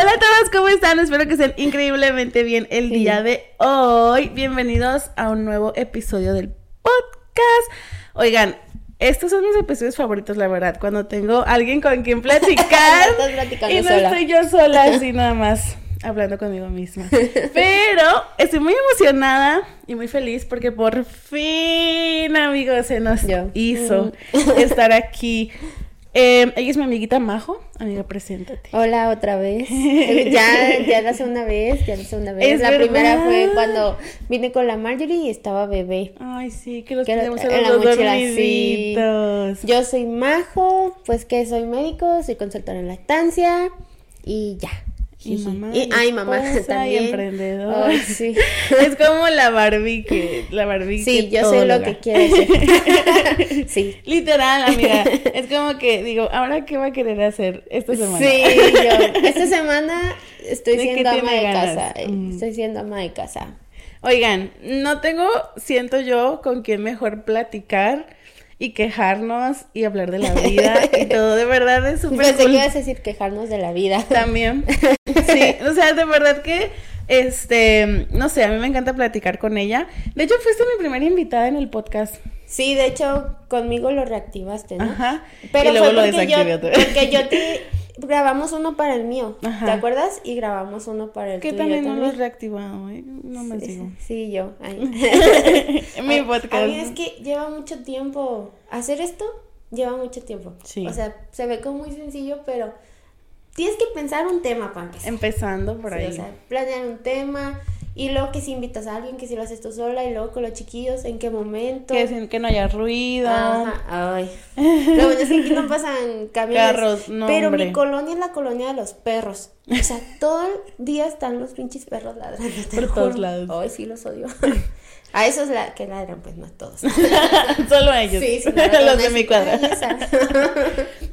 [0.00, 1.00] Hola a todos, ¿cómo están?
[1.00, 4.28] Espero que estén increíblemente bien el día de hoy.
[4.28, 6.50] Bienvenidos a un nuevo episodio del
[6.82, 7.72] podcast.
[8.14, 8.56] Oigan,
[9.00, 13.74] estos son mis episodios favoritos, la verdad, cuando tengo alguien con quien platicar Estás platicando
[13.74, 14.08] y no sola.
[14.08, 17.08] estoy yo sola así nada más hablando conmigo misma.
[17.52, 23.50] Pero estoy muy emocionada y muy feliz porque por fin, amigos, se nos Yo.
[23.52, 24.12] hizo
[24.58, 25.50] estar aquí.
[26.20, 27.62] Eh, ella es mi amiguita Majo.
[27.78, 28.70] Amiga, preséntate.
[28.72, 29.68] Hola otra vez.
[30.32, 32.54] ya, ya la segunda vez, ya la segunda vez.
[32.54, 33.96] Es la primera fue cuando
[34.28, 36.14] vine con la Marjorie y estaba bebé.
[36.18, 38.96] Ay, sí, que los Que tenemos en los mochila, sí.
[39.62, 43.70] Yo soy Majo, pues que soy médico, soy consultora en lactancia
[44.24, 44.70] y ya.
[45.24, 47.04] Y mamá, Y, y ay, mamá y también.
[47.06, 47.86] emprendedora.
[47.88, 48.34] Ay, sí.
[48.80, 52.48] Es como la Barbie que la Barbie Sí, que yo sé lo que quiere ser.
[53.68, 53.96] sí.
[54.04, 55.02] Literal, amiga.
[55.34, 58.18] Es como que digo, ¿ahora qué va a querer hacer esta semana?
[58.18, 58.42] Sí,
[58.74, 59.20] yo.
[59.28, 60.14] Esta semana
[60.46, 61.74] estoy ¿De qué siendo ama de ganas?
[61.74, 61.92] casa.
[61.96, 62.30] eh, Mm.
[62.32, 63.56] Estoy siendo ama de casa.
[64.02, 68.06] Oigan, no tengo, siento yo, con quién mejor platicar
[68.58, 71.36] y quejarnos y hablar de la vida y todo.
[71.36, 72.46] De verdad es súper Pensé cool.
[72.52, 74.02] que ibas a decir quejarnos de la vida.
[74.08, 74.64] También.
[75.26, 76.70] Sí, o sea, de verdad que,
[77.08, 79.86] este, no sé, a mí me encanta platicar con ella.
[80.14, 82.16] De hecho, fuiste mi primera invitada en el podcast.
[82.46, 84.84] Sí, de hecho, conmigo lo reactivaste, ¿no?
[84.84, 85.24] Ajá.
[85.52, 86.84] Pero y luego fue lo porque desactivé yo, otra vez.
[86.84, 87.60] porque yo te
[87.98, 89.66] grabamos uno para el mío, Ajá.
[89.66, 90.20] ¿te acuerdas?
[90.24, 93.02] Y grabamos uno para el Que tuyo también no lo he reactivado, ¿eh?
[93.04, 93.90] No me Sí, digo.
[93.98, 94.52] sí, yo.
[96.04, 96.54] Mi podcast.
[96.54, 99.24] A mí es que lleva mucho tiempo hacer esto,
[99.70, 100.54] lleva mucho tiempo.
[100.64, 100.86] Sí.
[100.86, 102.72] O sea, se ve como muy sencillo, pero
[103.54, 105.08] tienes que pensar un tema para empezar.
[105.08, 106.06] Empezando por Sí, ahí.
[106.08, 107.60] o sea, planear un tema
[107.98, 110.30] y luego que si invitas a alguien, que si lo haces tú sola y luego
[110.30, 111.92] con los chiquillos, en qué momento.
[111.92, 113.28] que, sin- que no haya ruido.
[113.28, 114.30] Ajá, ay.
[114.56, 116.62] Lo bueno es que aquí no pasan camiones.
[116.72, 117.66] Carros, no, Pero hombre.
[117.66, 119.50] mi colonia es la colonia de los perros.
[119.70, 120.52] O sea, todo el
[120.84, 122.48] día están los pinches perros ladrando.
[122.72, 123.18] Por todos juro.
[123.20, 123.50] lados.
[123.52, 124.28] Ay, sí los odio.
[125.14, 126.80] A esos la que ladran, pues no a todos.
[126.80, 128.22] Solo ellos.
[128.22, 129.58] Sí, sí, no, Los de mi cuadra.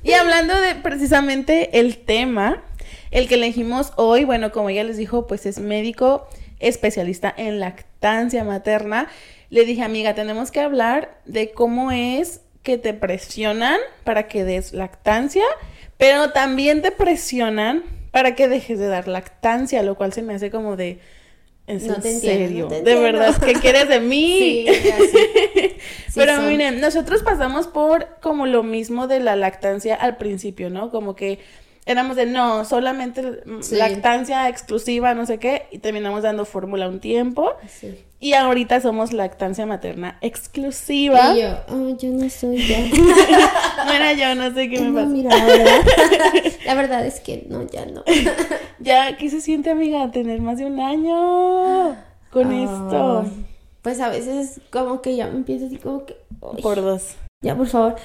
[0.03, 2.61] Y hablando de precisamente el tema,
[3.11, 6.27] el que elegimos hoy, bueno, como ella les dijo, pues es médico
[6.59, 9.07] especialista en lactancia materna.
[9.49, 14.73] Le dije, amiga, tenemos que hablar de cómo es que te presionan para que des
[14.73, 15.45] lactancia,
[15.97, 20.49] pero también te presionan para que dejes de dar lactancia, lo cual se me hace
[20.49, 20.99] como de...
[21.67, 22.63] ¿En No te entiendo, serio?
[22.66, 24.66] no te de verdad, ¿qué quieres de mí?
[26.07, 30.91] Sí, Pero miren, nosotros pasamos por como lo mismo de la lactancia al principio, ¿no?
[30.91, 31.39] Como que
[31.85, 33.75] éramos de no, solamente Sí.
[33.75, 37.51] lactancia exclusiva, no sé qué, y terminamos dando fórmula un tiempo.
[37.68, 38.03] Sí.
[38.19, 41.35] Y ahorita somos lactancia materna exclusiva.
[41.38, 42.79] Y yo, oh, yo no soy ya.
[43.85, 45.07] Bueno, yo no sé qué me No, pasa.
[45.07, 45.84] mira, la verdad,
[46.66, 48.03] la verdad es que no, ya no.
[48.79, 50.12] Ya, ¿qué se siente, amiga?
[50.12, 51.96] Tener más de un año
[52.31, 53.25] con esto.
[53.81, 56.17] Pues a veces como que ya me empiezo así como que...
[56.41, 57.16] ay, Por dos.
[57.41, 57.96] Ya, por favor.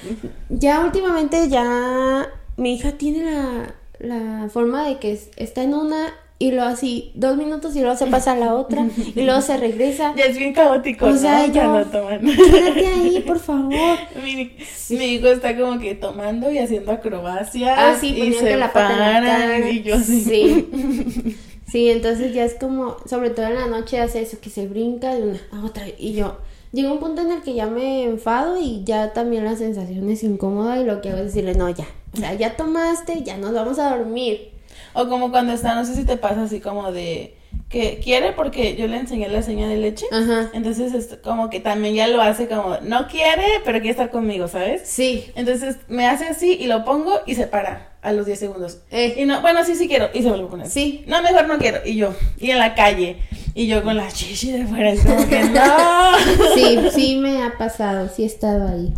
[0.49, 2.27] Ya últimamente ya
[2.61, 7.11] mi hija tiene la, la forma de que es- está en una y luego así
[7.13, 10.13] dos minutos y luego se pasa a la otra y luego se regresa.
[10.17, 11.53] Ya es bien caótico, O sea, ¿no?
[11.53, 12.21] yo-.
[12.21, 13.97] Quédate ahí, por favor.
[14.23, 14.51] Mi,
[14.89, 17.75] mi hijo está como que tomando y haciendo acrobacias.
[17.77, 19.67] Ah, sí, y se la pata en la paran.
[19.71, 20.21] Y yo así.
[20.23, 21.35] Sí.
[21.71, 25.15] Sí, entonces ya es como, sobre todo en la noche hace eso, que se brinca
[25.15, 25.85] de una a otra.
[25.97, 26.37] Y yo,
[26.71, 30.23] llega un punto en el que ya me enfado y ya también la sensación es
[30.23, 31.87] incómoda y lo que hago es decirle, no, ya.
[32.13, 34.51] O sea, ya tomaste, ya nos vamos a dormir.
[34.93, 37.35] O como cuando está, no sé si te pasa así como de
[37.69, 40.05] que quiere porque yo le enseñé la seña de leche.
[40.11, 40.49] Ajá.
[40.53, 44.47] Entonces es como que también ya lo hace como, no quiere, pero quiere estar conmigo,
[44.47, 44.81] ¿sabes?
[44.85, 45.25] Sí.
[45.35, 48.79] Entonces me hace así y lo pongo y se para a los 10 segundos.
[48.91, 49.15] Eh.
[49.17, 50.09] Y no, bueno, sí, sí quiero.
[50.13, 50.69] Y se vuelve a poner.
[50.69, 51.03] Sí.
[51.07, 51.79] No, mejor no quiero.
[51.85, 53.17] Y yo, y en la calle.
[53.53, 54.91] Y yo con la chichi de fuera.
[54.91, 55.61] Es como que no.
[56.55, 58.93] Sí, sí me ha pasado, sí he estado ahí.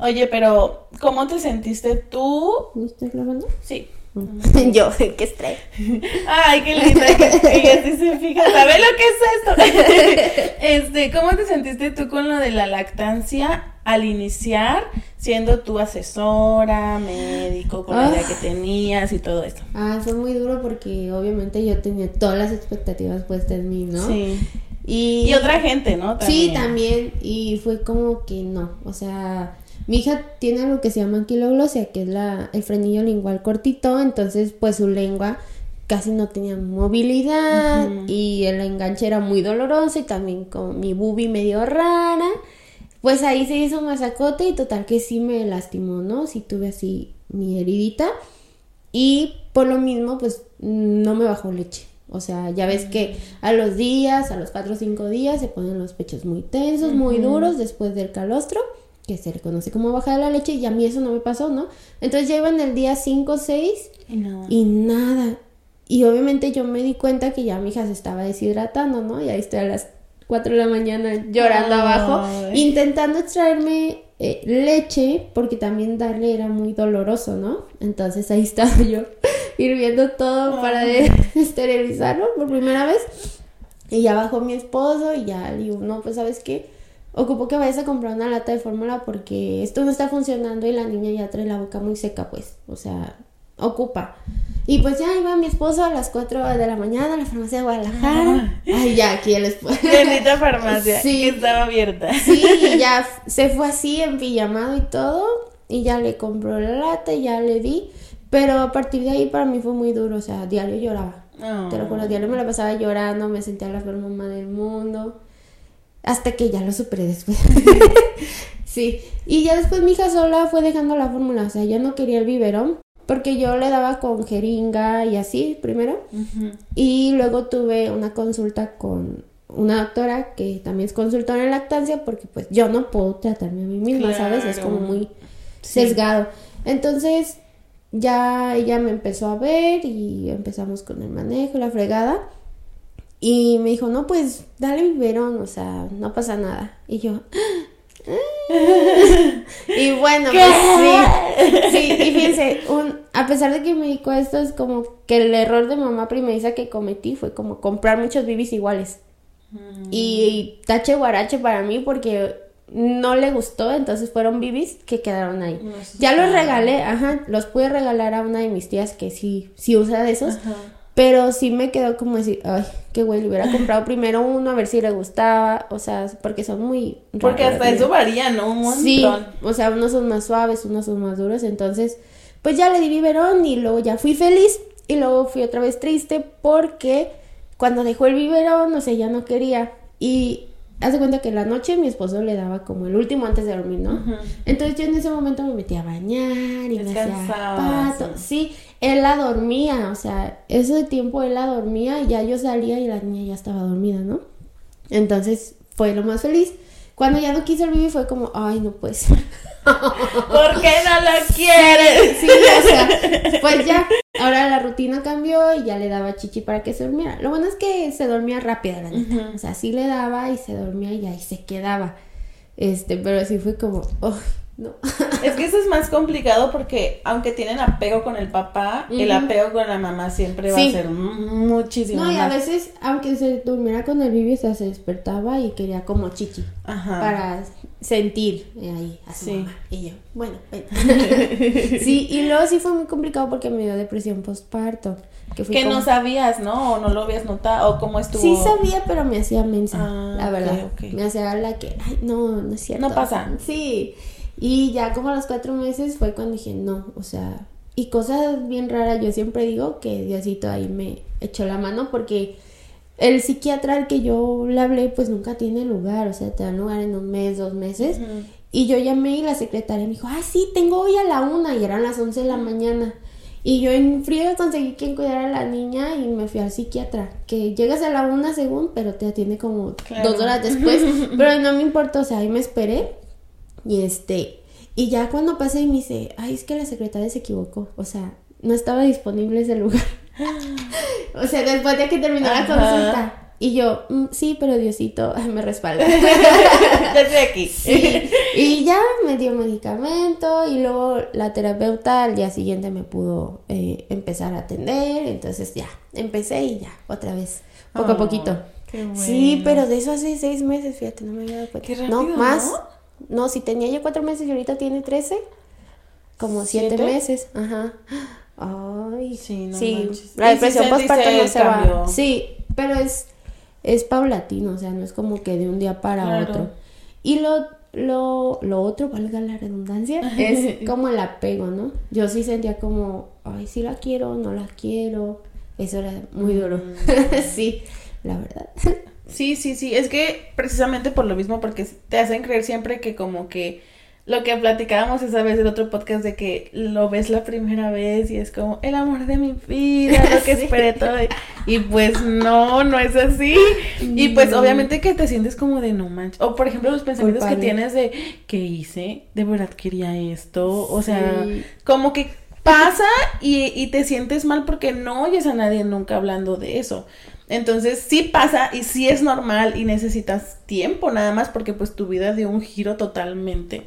[0.00, 2.68] Oye, pero ¿cómo te sentiste tú?
[2.74, 3.48] ¿Me estás grabando?
[3.62, 3.88] Sí.
[4.72, 5.58] Yo, qué estrés.
[6.28, 8.44] Ay, qué linda ella sí se fija.
[8.44, 10.52] ¿Sabes lo que es esto?
[10.60, 14.84] Este, ¿cómo te sentiste tú con lo de la lactancia al iniciar,
[15.24, 18.28] siendo tú asesora, médico, con la idea Ah.
[18.28, 19.62] que tenías y todo esto?
[19.72, 24.06] Ah, fue muy duro porque obviamente yo tenía todas las expectativas puestas en mí, ¿no?
[24.06, 24.38] Sí.
[24.86, 26.18] Y, Y otra gente, ¿no?
[26.20, 27.14] Sí, también.
[27.22, 28.72] Y fue como que no.
[28.84, 29.56] O sea,
[29.86, 33.98] mi hija tiene lo que se llama anquiloglosia, que es la, el frenillo lingual cortito.
[33.98, 35.38] Entonces, pues su lengua
[35.86, 41.28] casi no tenía movilidad y el enganche era muy doloroso y también con mi bubi
[41.28, 42.28] medio rara.
[43.04, 46.26] Pues ahí se hizo un masacote y total que sí me lastimó, ¿no?
[46.26, 48.08] Sí tuve así mi heridita.
[48.92, 51.84] y por lo mismo, pues no me bajó leche.
[52.08, 55.48] O sea, ya ves que a los días, a los 4 o 5 días, se
[55.48, 58.58] ponen los pechos muy tensos, muy duros después del calostro,
[59.06, 61.50] que se reconoce como baja de la leche, y a mí eso no me pasó,
[61.50, 61.66] ¿no?
[62.00, 64.46] Entonces ya iba en el día 5 o 6 Y nada.
[64.48, 65.36] y nada.
[65.88, 69.20] Y obviamente yo me di cuenta que ya mi hija se estaba deshidratando, ¿no?
[69.22, 69.88] Y ahí estoy a las
[70.34, 71.80] 4 de la mañana llorando Ay.
[71.80, 77.66] abajo, intentando extraerme eh, leche, porque también darle era muy doloroso, ¿no?
[77.78, 79.02] Entonces ahí estaba yo
[79.58, 80.84] hirviendo todo para
[81.36, 82.98] esterilizarlo por primera vez.
[83.90, 86.66] Y ya bajó mi esposo y ya le digo, no, pues sabes qué,
[87.12, 90.72] ocupo que vayas a comprar una lata de fórmula porque esto no está funcionando y
[90.72, 93.16] la niña ya trae la boca muy seca, pues, o sea,
[93.58, 94.16] ocupa.
[94.66, 97.58] Y pues ya iba mi esposo a las 4 de la mañana a la farmacia
[97.58, 98.62] de Guadalajara.
[98.66, 99.76] Ay, ya, aquí el esposo.
[99.82, 101.20] Bendita farmacia Sí.
[101.22, 102.12] que estaba abierta.
[102.14, 105.26] Sí, y ya se fue así en pijamado y todo.
[105.68, 107.90] Y ya le compró la lata y ya le di.
[108.30, 110.16] Pero a partir de ahí para mí fue muy duro.
[110.16, 111.24] O sea, diario lloraba.
[111.42, 111.68] Oh.
[111.68, 113.28] Te lo juro, diario me la pasaba llorando.
[113.28, 115.20] Me sentía la peor mamá del mundo.
[116.02, 117.38] Hasta que ya lo superé después.
[118.64, 119.00] sí.
[119.26, 121.42] Y ya después mi hija sola fue dejando la fórmula.
[121.42, 122.78] O sea, ya no quería el biberón.
[123.06, 126.00] Porque yo le daba con jeringa y así primero.
[126.74, 132.26] Y luego tuve una consulta con una doctora que también es consultora en lactancia porque
[132.26, 134.44] pues yo no puedo tratarme a mí misma, ¿sabes?
[134.44, 134.92] Es como Claro.
[134.92, 135.08] muy
[135.60, 136.26] sesgado.
[136.64, 137.38] Entonces
[137.92, 142.28] ya ella me empezó a ver y empezamos con el manejo, la fregada.
[143.20, 146.76] Y me dijo, no, pues dale biberón, o sea, no pasa nada.
[146.88, 147.20] Y yo...
[149.68, 150.38] y bueno, ¿Qué?
[150.38, 151.70] pues sí.
[151.70, 155.34] Sí, y fíjense, un, a pesar de que me dijo esto, es como que el
[155.34, 159.00] error de mamá primeriza que cometí fue como comprar muchos bibis iguales.
[159.92, 162.34] Y tache guarache para mí porque
[162.72, 165.60] no le gustó, entonces fueron bibis que quedaron ahí.
[165.62, 169.52] No, Ya los regalé, ajá, los pude regalar a una de mis tías que sí,
[169.54, 170.34] sí usa de esos.
[170.36, 170.54] Ajá.
[170.94, 174.54] Pero sí me quedó como decir, ay, qué güey, le hubiera comprado primero uno a
[174.54, 176.98] ver si le gustaba, o sea, porque son muy...
[177.18, 178.50] Porque raros, hasta eso varía, ¿no?
[178.50, 178.82] Un montón.
[178.82, 179.04] Sí,
[179.42, 181.98] o sea, unos son más suaves, unos son más duros, entonces,
[182.42, 185.80] pues ya le di biberón y luego ya fui feliz y luego fui otra vez
[185.80, 187.10] triste porque
[187.56, 190.48] cuando dejó el biberón, o sea, ya no quería y
[190.80, 193.56] hace cuenta que en la noche mi esposo le daba como el último antes de
[193.56, 194.02] dormir, ¿no?
[194.44, 198.10] Entonces yo en ese momento me metía a bañar y me hacía pato.
[198.16, 198.54] Sí,
[198.92, 202.86] él la dormía, o sea, ese tiempo él la dormía y ya yo salía y
[202.86, 204.20] la niña ya estaba dormida, ¿no?
[204.90, 206.52] Entonces fue lo más feliz.
[206.94, 209.18] Cuando ya no quiso el fue como, ay, no puede ser.
[209.64, 212.18] ¿Por qué no lo quieres?
[212.20, 212.88] Sí, o sea,
[213.40, 213.88] pues ya,
[214.20, 217.20] ahora la rutina cambió y ya le daba chichi para que se durmiera.
[217.20, 219.14] Lo bueno es que se dormía rápido, la neta.
[219.14, 219.34] Ujú.
[219.34, 221.96] O sea, sí le daba y se dormía y ahí se quedaba.
[222.56, 224.12] Este, pero sí fue como, ay,
[224.56, 224.70] no.
[225.24, 229.52] Es que eso es más complicado porque aunque tienen apego con el papá, el apego
[229.52, 232.34] con la mamá siempre va a ser muchísimo No, y a más.
[232.34, 236.44] veces, aunque se durmiera con el sea, se despertaba y quería como chichi.
[236.64, 237.00] Ajá.
[237.00, 237.44] Para
[237.80, 239.32] sentir ahí a su Sí.
[239.32, 239.56] mamá.
[239.70, 240.64] Y yo, bueno, ven.
[241.80, 244.96] sí, y luego sí fue muy complicado porque me dio depresión postparto.
[245.34, 246.74] Que, Que como- no sabías, ¿no?
[246.74, 248.20] O no lo habías notado, o cómo estuvo.
[248.22, 250.70] Sí sabía, pero me hacía mensa, Ah, la verdad.
[250.92, 252.88] Me hacía la que, ay, no, no es cierto.
[252.88, 253.30] No pasa.
[253.44, 253.94] Sí.
[254.46, 257.46] Y ya como a los cuatro meses fue cuando dije, no, o sea,
[257.76, 262.36] y cosas bien raras, yo siempre digo que Diosito ahí me echó la mano porque
[262.98, 266.58] el psiquiatra al que yo le hablé, pues nunca tiene lugar, o sea, te dan
[266.58, 267.98] lugar en un mes, dos meses.
[268.52, 271.56] Y yo llamé y la secretaria me dijo, ah, sí, tengo hoy a la una,
[271.56, 272.92] y eran las once de la mañana.
[273.42, 277.10] Y yo en frío conseguí quien cuidara a la niña y me fui al psiquiatra.
[277.26, 280.10] Que llegas a la una según, pero te atiende como Claro.
[280.12, 280.82] dos horas después.
[281.16, 283.02] pero no me importó, o sea, ahí me esperé.
[283.64, 284.40] Y este,
[284.74, 287.68] y ya cuando pasé y me dice, ay, es que la secretaria se equivocó.
[287.76, 289.82] O sea, no estaba disponible ese lugar.
[291.14, 293.20] o sea, después de que terminó la consulta.
[293.40, 295.84] Y yo, "Mm, sí, pero Diosito ay, me respalda.
[296.94, 297.46] Ya estoy aquí.
[297.48, 303.40] Sí, y ya me dio medicamento y luego la terapeuta al día siguiente me pudo
[303.48, 307.42] eh, empezar a atender, entonces ya, empecé y ya, otra vez,
[307.72, 308.38] poco a poquito.
[308.70, 311.66] qué Sí, pero de eso hace seis meses, fíjate, no me había dado cuenta.
[311.66, 312.46] Qué no, rápido, más.
[312.46, 312.73] ¿no?
[313.08, 313.28] ¿No?
[313.28, 315.16] si tenía yo cuatro meses y ahorita tiene trece,
[316.18, 316.84] como siete, ¿Siete?
[316.84, 317.72] meses, ajá.
[318.36, 320.16] Ay, Sí, no sí, manches.
[320.16, 321.74] la depresión sentiste postparto no se cambio.
[321.80, 321.88] va.
[321.88, 322.24] Sí,
[322.56, 323.06] pero es,
[323.62, 326.30] es paulatino, o sea, no es como que de un día para Claro.
[326.32, 326.50] otro.
[327.02, 331.72] Y lo, lo, lo otro, valga la redundancia, es como el apego, ¿no?
[331.90, 335.22] Yo sí sentía como, ay, sí la quiero, no la quiero.
[335.58, 336.56] Eso era muy duro.
[336.58, 337.22] Mm.
[337.34, 337.62] sí,
[338.02, 338.48] la verdad.
[339.14, 339.74] Sí, sí, sí.
[339.76, 343.62] Es que precisamente por lo mismo, porque te hacen creer siempre que como que
[344.06, 348.10] lo que platicábamos esa vez en otro podcast de que lo ves la primera vez
[348.10, 350.96] y es como el amor de mi vida, lo que esperé todo.
[351.46, 353.36] Y pues no, no es así.
[353.80, 356.20] Y pues obviamente que te sientes como de no manches.
[356.20, 357.92] O por ejemplo los pensamientos que tienes de
[358.26, 359.04] ¿qué hice?
[359.14, 360.68] ¿De verdad quería esto?
[360.68, 361.24] O sea,
[361.62, 362.08] como que
[362.42, 362.84] pasa
[363.20, 366.86] y, y te sientes mal porque no oyes a nadie nunca hablando de eso.
[367.28, 371.86] Entonces sí pasa y sí es normal y necesitas tiempo nada más porque pues tu
[371.86, 373.62] vida dio un giro totalmente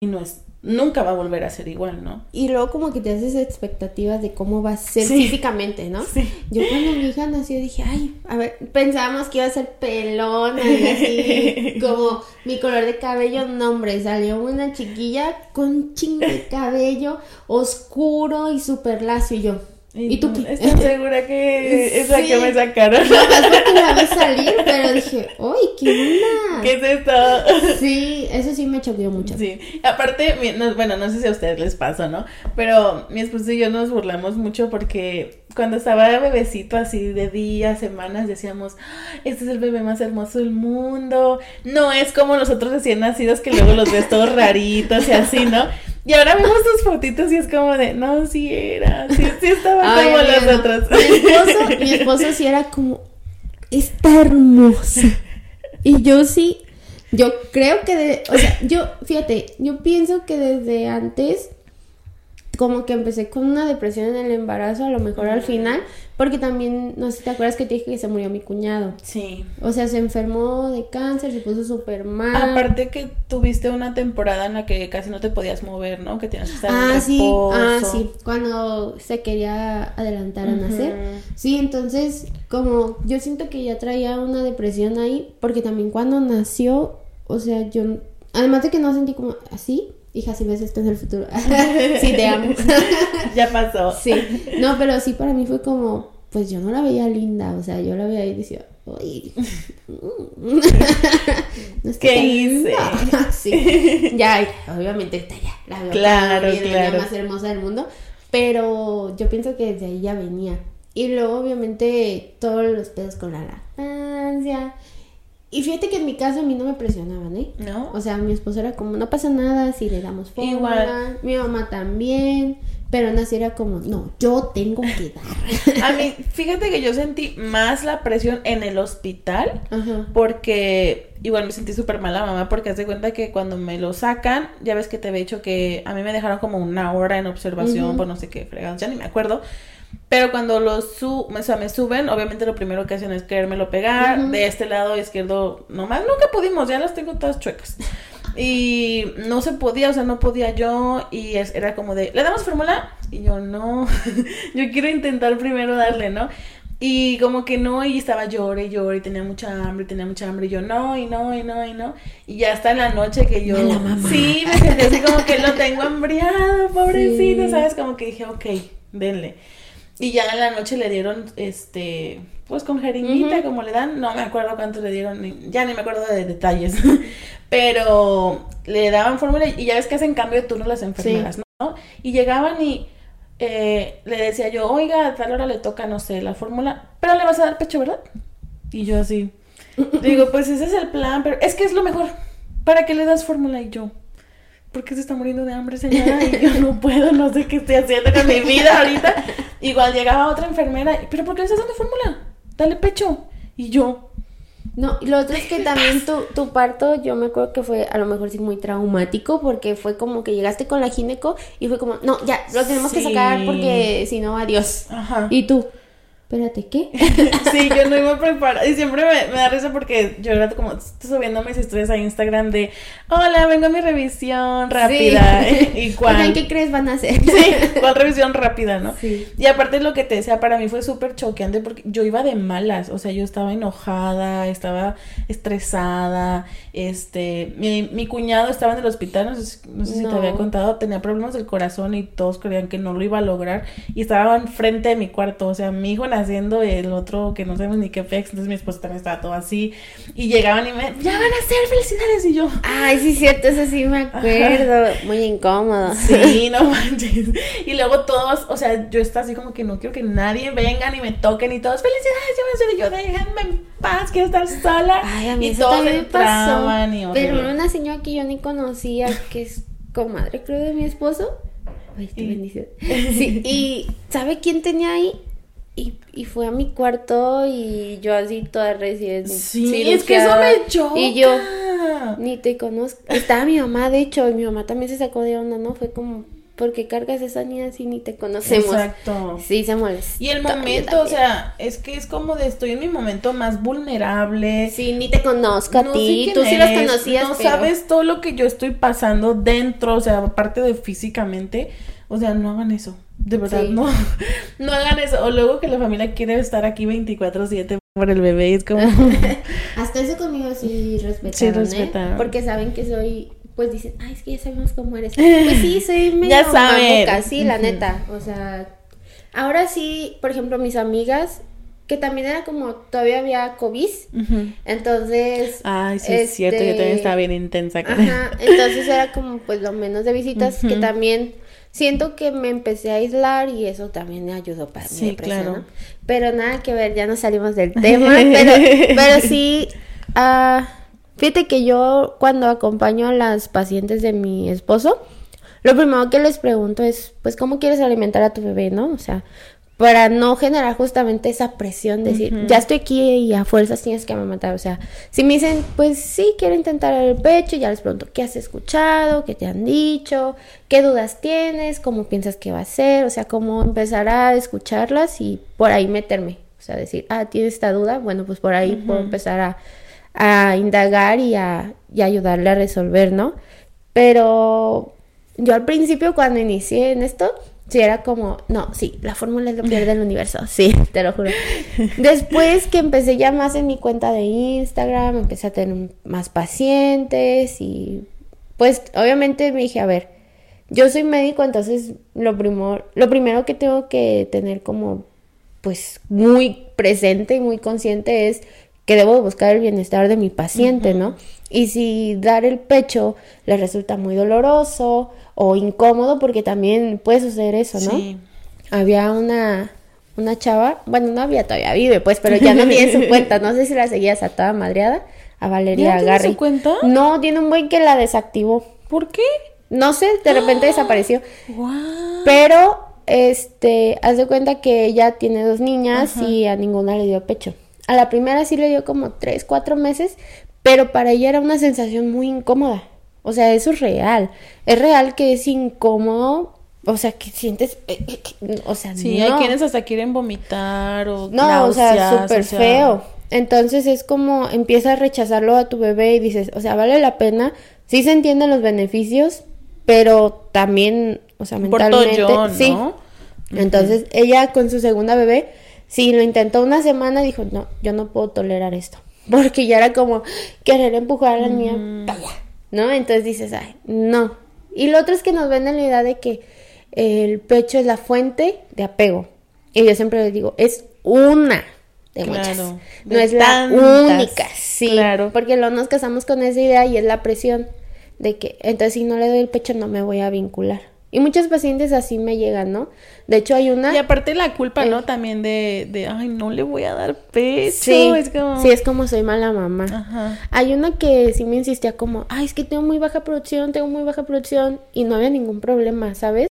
[0.00, 2.24] y no es nunca va a volver a ser igual, ¿no?
[2.32, 6.04] Y luego como que te haces expectativas de cómo va a ser físicamente, ¿no?
[6.04, 6.28] Sí.
[6.50, 10.58] Yo cuando mi hija nació dije, ay, a ver, pensábamos que iba a ser pelón,
[10.58, 17.18] así, como mi color de cabello, no hombre, salió una chiquilla con chingo de cabello
[17.48, 19.60] oscuro y súper lacio y yo,
[19.94, 20.54] ¿Y, tú qué?
[20.54, 23.06] Estoy segura que es la que me sacaron.
[23.06, 26.62] No, porque la vi salir, pero dije, ¡ay, qué onda!
[26.62, 27.12] ¿Qué es esto?
[27.78, 29.36] Sí, eso sí me choqueó mucho.
[29.36, 30.36] Sí, aparte,
[30.76, 32.24] bueno, no sé si a ustedes les pasó, ¿no?
[32.56, 37.80] Pero mi esposo y yo nos burlamos mucho porque cuando estaba bebecito así de días,
[37.80, 38.76] semanas, decíamos,
[39.24, 41.40] este es el bebé más hermoso del mundo.
[41.64, 45.44] No es como los otros recién nacidos que luego los ves todos raritos y así,
[45.44, 45.66] ¿no?
[46.04, 50.02] Y ahora vemos tus fotitos y es como de, no, sí era, sí, sí estaba
[50.02, 50.90] como los otros.
[50.90, 53.02] Mi esposo, mi esposo sí era como,
[53.70, 55.00] está hermoso.
[55.84, 56.62] Y yo sí,
[57.12, 61.50] yo creo que, de, o sea, yo, fíjate, yo pienso que desde antes
[62.58, 65.80] como que empecé con una depresión en el embarazo, a lo mejor al final,
[66.18, 68.92] porque también, no sé si te acuerdas que te dije que se murió mi cuñado.
[69.02, 69.44] Sí.
[69.62, 72.50] O sea, se enfermó de cáncer, se puso súper mal.
[72.50, 76.18] Aparte que tuviste una temporada en la que casi no te podías mover, ¿no?
[76.18, 77.20] Que tenías que estar ah, en sí,
[77.52, 80.94] ah, sí, cuando se quería adelantar a nacer.
[81.34, 86.98] Sí, entonces, como yo siento que ya traía una depresión ahí, porque también cuando nació,
[87.26, 87.96] o sea, yo,
[88.32, 91.26] además de que no sentí como así, Hija, si ves esto en el futuro.
[92.00, 92.54] sí, te amo.
[93.34, 93.92] ya pasó.
[93.92, 94.12] Sí.
[94.60, 97.54] No, pero sí para mí fue como, pues yo no la veía linda.
[97.58, 99.32] O sea, yo la veía y decía, uy.
[101.82, 102.74] no ¿Qué hice?
[103.30, 104.12] sí.
[104.16, 104.46] Ya,
[104.76, 106.96] obviamente estaría la veo claro, claro.
[106.98, 107.88] la más hermosa del mundo.
[108.30, 110.58] Pero yo pienso que desde ahí ya venía.
[110.92, 114.74] Y luego, obviamente, todos los pedos con la lactancia
[115.52, 117.52] y fíjate que en mi caso a mí no me presionaban, ¿eh?
[117.58, 117.90] ¿No?
[117.92, 120.56] O sea, mi esposo era como, no pasa nada si le damos fórmula.
[120.56, 121.18] Igual.
[121.22, 122.58] Mi mamá también.
[122.90, 125.84] Pero así era como, no, yo tengo que dar.
[125.92, 129.62] A mí, fíjate que yo sentí más la presión en el hospital.
[130.12, 133.92] Porque igual me sentí súper mal la mamá porque hace cuenta que cuando me lo
[133.92, 137.18] sacan, ya ves que te había dicho que a mí me dejaron como una hora
[137.18, 139.42] en observación por no sé qué fregados, ya ni me acuerdo.
[140.08, 143.70] Pero cuando lo su o sea, me suben, obviamente lo primero que hacen es querérmelo
[143.70, 144.28] pegar.
[144.28, 147.78] De este lado izquierdo, nomás nunca pudimos, ya las tengo todas chuecas.
[148.36, 151.08] Y no se podía, o sea, no podía yo.
[151.10, 152.90] Y era como de, ¿le damos fórmula?
[153.10, 153.86] Y yo, no,
[154.54, 156.28] yo quiero intentar primero darle, ¿no?
[156.84, 160.46] Y como que no, y estaba llore, llore, y tenía mucha hambre, tenía mucha hambre,
[160.46, 161.94] y yo no, y no, y no, y no.
[162.26, 163.56] Y ya hasta en la noche que yo.
[164.08, 167.74] Sí, me sentí así como que lo tengo hambriado, pobrecito, ¿sabes?
[167.74, 168.44] Como que dije, ok,
[168.90, 169.36] denle.
[169.98, 174.14] Y ya en la noche le dieron, este, pues con jeringuita, como le dan, no
[174.14, 176.76] me acuerdo cuánto le dieron, ya ni me acuerdo de detalles,
[177.48, 181.74] pero le daban fórmula y ya ves que hacen cambio de turno las enfermeras, ¿no?
[182.02, 182.88] Y llegaban y
[183.38, 187.14] eh, le decía yo, oiga, a tal hora le toca, no sé, la fórmula, pero
[187.14, 188.00] le vas a dar pecho, ¿verdad?
[188.70, 189.30] Y yo así,
[190.02, 192.06] digo, pues ese es el plan, pero es que es lo mejor,
[192.64, 193.60] ¿para qué le das fórmula?
[193.60, 193.90] Y yo,
[194.72, 197.76] porque se está muriendo de hambre, señora, y yo no puedo, no sé qué estoy
[197.76, 199.14] haciendo con mi vida ahorita.
[199.60, 202.18] Igual llegaba otra enfermera, pero ¿por qué le estás dando fórmula?
[202.56, 203.26] Dale pecho.
[203.56, 204.08] Y yo.
[204.74, 207.84] No, y lo otro es que también tu, tu parto, yo me acuerdo que fue
[207.84, 211.68] a lo mejor sí muy traumático, porque fue como que llegaste con la gineco y
[211.68, 214.86] fue como, no, ya, lo tenemos que sacar porque si no, adiós.
[214.90, 215.26] Ajá.
[215.30, 215.66] Y tú,
[216.32, 216.88] espérate, ¿qué?
[217.52, 218.66] sí, yo no iba preparada.
[218.66, 222.50] Y siempre me, da risa porque yo era como estoy subiendo mis historias a Instagram
[222.50, 222.70] de
[223.10, 225.46] hola, vengo a mi revisión rápida.
[225.74, 226.32] ¿Y cuál?
[226.32, 227.20] ¿Qué crees van a hacer?
[227.20, 228.94] sí, ¿cuál revisión rápida, no?
[228.98, 229.26] Sí.
[229.36, 232.34] Y aparte lo que te decía, para mí fue súper choqueante porque yo iba de
[232.34, 232.88] malas.
[232.88, 234.96] O sea, yo estaba enojada, estaba
[235.28, 236.46] estresada.
[236.72, 240.32] Este, mi, mi cuñado estaba en el hospital, no sé, no sé si te había
[240.32, 243.66] contado, tenía problemas del corazón y todos creían que no lo iba a lograr.
[243.94, 245.48] Y estaba enfrente de mi cuarto.
[245.48, 248.48] O sea, mi hijo nació haciendo el otro que no sabemos ni qué pex, entonces
[248.48, 249.74] mi esposo también estaba todo así
[250.14, 252.48] y llegaban y me, ya van a ser felicidades y yo.
[252.62, 255.94] Ay, sí, cierto, eso sí me acuerdo, muy incómodo.
[255.94, 257.28] Sí, no manches.
[257.66, 260.90] Y luego todos, o sea, yo estaba así como que no quiero que nadie venga
[260.90, 264.26] ni me toquen y todos, felicidades, yo voy a ser yo, déjenme en paz, quiero
[264.26, 265.02] estar sola.
[265.04, 266.66] Ay, a mí y eso todos también me pasó.
[266.92, 271.38] y Pero una señora que yo ni conocía, que es comadre, creo, de mi esposo.
[271.98, 272.66] Ay, qué bendición.
[272.80, 275.12] Sí, y ¿sabe quién tenía ahí?
[275.74, 279.28] Y, y fue a mi cuarto y yo así toda recién.
[279.28, 280.98] Sí, es que eso me choca.
[280.98, 281.30] Y yo,
[282.18, 283.00] ni te conozco.
[283.08, 285.74] Estaba mi mamá, de hecho, y mi mamá también se sacó de onda, ¿no?
[285.74, 286.24] Fue como,
[286.56, 288.66] ¿por qué cargas esa niña así ni te conocemos?
[288.66, 289.38] Exacto.
[289.44, 290.22] Sí, se molestó.
[290.22, 293.62] Y el momento, o sea, es que es como de estoy en mi momento más
[293.62, 294.70] vulnerable.
[294.70, 296.20] Sí, ni te conozco a No sé ti.
[296.24, 297.50] quién Tú sí los conocías, No pero...
[297.50, 301.70] sabes todo lo que yo estoy pasando dentro, o sea, aparte de físicamente.
[302.08, 302.96] O sea, no hagan eso.
[303.18, 303.68] De verdad, Sí.
[303.70, 303.86] no.
[304.58, 305.24] No hagan eso.
[305.24, 308.50] O luego que la familia quiere estar aquí 24-7 por el bebé.
[308.50, 308.80] y es como.
[309.76, 311.52] Hasta eso conmigo sí respetaron, Sí, ¿eh?
[311.52, 312.16] respetaron.
[312.18, 315.12] Porque saben que soy, pues dicen, ay, es que ya sabemos cómo eres.
[315.16, 318.04] Pues sí, soy medio Ya mamuca, sí, la neta.
[318.10, 318.68] O sea,
[319.32, 321.42] ahora sí, por ejemplo, mis amigas,
[321.86, 323.88] que también era como, todavía había COVID,
[324.64, 325.60] entonces...
[325.64, 326.58] Ay, sí, es cierto.
[326.62, 327.80] Yo también este, estaba bien intensa.
[327.80, 331.34] Ajá, entonces era como pues lo menos de visitas que también
[331.70, 335.42] siento que me empecé a aislar y eso también me ayudó para mi Sí, depresión,
[335.42, 335.58] claro.
[335.58, 335.64] ¿no?
[336.06, 338.52] Pero nada que ver, ya no salimos del tema, pero,
[338.96, 339.68] pero sí,
[340.14, 340.68] ah,
[341.22, 345.00] fíjate que yo cuando acompaño a las pacientes de mi esposo,
[345.62, 348.92] lo primero que les pregunto es, pues, ¿cómo quieres alimentar a tu bebé, no?
[348.92, 349.22] O sea,
[349.76, 354.04] para no generar justamente esa presión de decir, ya estoy aquí y a fuerzas tienes
[354.04, 354.52] que amamantar.
[354.52, 354.80] O sea,
[355.12, 359.24] si me dicen, pues sí, quiero intentar el pecho, ya les pregunto, ¿qué has escuchado?
[359.24, 360.34] ¿Qué te han dicho?
[360.66, 361.78] ¿Qué dudas tienes?
[361.78, 363.04] ¿Cómo piensas que va a ser?
[363.04, 366.38] O sea, cómo empezar a escucharlas y por ahí meterme.
[366.58, 369.58] O sea, decir, ah, tienes esta duda, bueno, pues por ahí puedo empezar a,
[370.14, 373.34] a indagar y a, y ayudarle a resolver, ¿no?
[373.92, 374.94] Pero
[375.36, 377.30] yo al principio cuando inicié en esto,
[377.68, 381.12] sí era como, no, sí, la fórmula es lo peor del universo, sí, te lo
[381.12, 381.30] juro.
[381.96, 387.60] Después que empecé ya más en mi cuenta de Instagram, empecé a tener más pacientes
[387.60, 388.06] y
[388.56, 390.08] pues obviamente me dije, a ver,
[390.68, 395.04] yo soy médico, entonces lo, primor, lo primero que tengo que tener como
[395.60, 398.42] pues muy presente y muy consciente es
[398.84, 401.14] que debo buscar el bienestar de mi paciente, ¿no?
[401.50, 403.14] Y si dar el pecho
[403.46, 407.90] le resulta muy doloroso o incómodo, porque también puede suceder eso, ¿no?
[407.90, 408.16] Sí.
[408.70, 409.70] Había una,
[410.16, 413.52] una chava, bueno, no había, todavía vive, pues, pero ya no tiene su cuenta, no
[413.52, 415.06] sé si la seguías a toda madreada,
[415.40, 416.30] a Valeria ¿Ya Garri.
[416.30, 416.74] su cuenta?
[416.82, 418.64] No, tiene un buen que la desactivó.
[418.88, 419.22] ¿Por qué?
[419.70, 421.20] No sé, de repente desapareció.
[421.48, 421.70] Wow.
[422.24, 426.28] Pero, este, haz de cuenta que ella tiene dos niñas Ajá.
[426.28, 427.54] y a ninguna le dio pecho.
[427.92, 430.16] A la primera sí le dio como tres, cuatro meses,
[430.62, 432.84] pero para ella era una sensación muy incómoda.
[433.22, 434.30] O sea, eso es real.
[434.64, 436.54] Es real que es incómodo.
[436.86, 437.76] O sea, que sientes.
[437.86, 439.24] eh, eh, que- o sea, Sí, no.
[439.24, 441.28] hay quienes hasta quieren vomitar o.
[441.30, 443.02] No, o sea, náuseas, súper o sea, feo.
[443.30, 447.18] Entonces es como empiezas a rechazarlo a tu bebé y dices, o sea, vale la
[447.18, 447.52] pena.
[447.86, 449.44] Sí se entienden los beneficios,
[449.84, 452.16] pero también, o sea, Por mentalmente.
[452.16, 452.54] todo yo, ¿no?
[452.54, 452.74] Sí.
[453.54, 455.50] Entonces ella con su segunda bebé,
[455.92, 458.98] sí, lo intentó una semana, dijo, no, yo no puedo tolerar esto.
[459.30, 460.22] Porque ya era como
[460.64, 462.90] querer empujar a la niña para allá, ¿no?
[462.90, 464.36] Entonces dices, ay, no.
[464.74, 466.40] Y lo otro es que nos ven en la idea de que
[466.92, 469.28] el pecho es la fuente de apego.
[469.74, 471.62] Y yo siempre les digo, es una
[472.14, 472.56] de muchas.
[472.56, 474.90] Claro, no es la única, sí.
[474.90, 475.30] Claro.
[475.32, 477.68] Porque luego nos casamos con esa idea y es la presión
[478.18, 480.91] de que entonces si no le doy el pecho no me voy a vincular.
[481.14, 482.88] Y muchos pacientes así me llegan, ¿no?
[483.26, 483.92] De hecho hay una...
[483.94, 484.88] Y aparte la culpa, Eh.
[484.88, 485.04] ¿no?
[485.04, 487.76] También de, de, ay, no le voy a dar pecho.
[487.82, 488.60] Sí, es como...
[488.62, 489.84] sí, es como soy mala mamá.
[489.84, 490.38] Ajá.
[490.50, 493.88] Hay una que sí me insistía como, ay, es que tengo muy baja producción, tengo
[493.88, 496.48] muy baja producción y no había ningún problema, ¿sabes?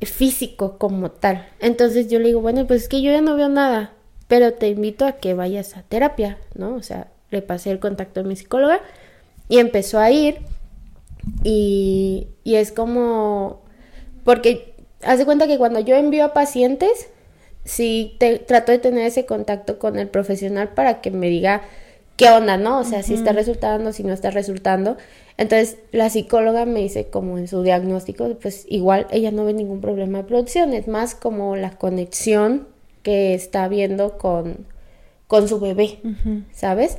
[0.00, 1.46] Físico como tal.
[1.60, 3.92] Entonces yo le digo, bueno, pues es que yo ya no veo nada,
[4.28, 6.74] pero te invito a que vayas a terapia, ¿no?
[6.74, 8.80] O sea, le pasé el contacto a mi psicóloga
[9.48, 10.38] y empezó a ir
[11.44, 13.62] y, y es como,
[14.24, 17.08] porque haz de cuenta que cuando yo envío a pacientes,
[17.64, 21.62] sí te, trato de tener ese contacto con el profesional para que me diga
[22.16, 22.80] qué onda, ¿no?
[22.80, 24.96] O sea, si está resultando, si no está resultando.
[25.36, 29.80] Entonces, la psicóloga me dice como en su diagnóstico, pues igual ella no ve ningún
[29.80, 32.66] problema de producción, es más como la conexión
[33.04, 34.66] que está viendo con,
[35.28, 36.00] con su bebé.
[36.52, 36.98] ¿sabes?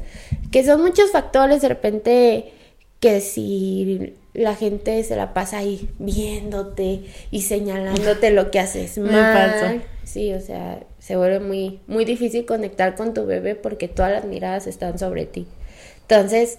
[0.52, 2.54] Que son muchos factores, de repente,
[3.02, 9.12] que si la gente se la pasa ahí viéndote y señalándote lo que haces Me
[9.12, 9.52] mal.
[9.52, 9.66] pasó.
[10.04, 14.26] Sí, o sea, se vuelve muy, muy difícil conectar con tu bebé porque todas las
[14.26, 15.46] miradas están sobre ti.
[16.02, 16.58] Entonces,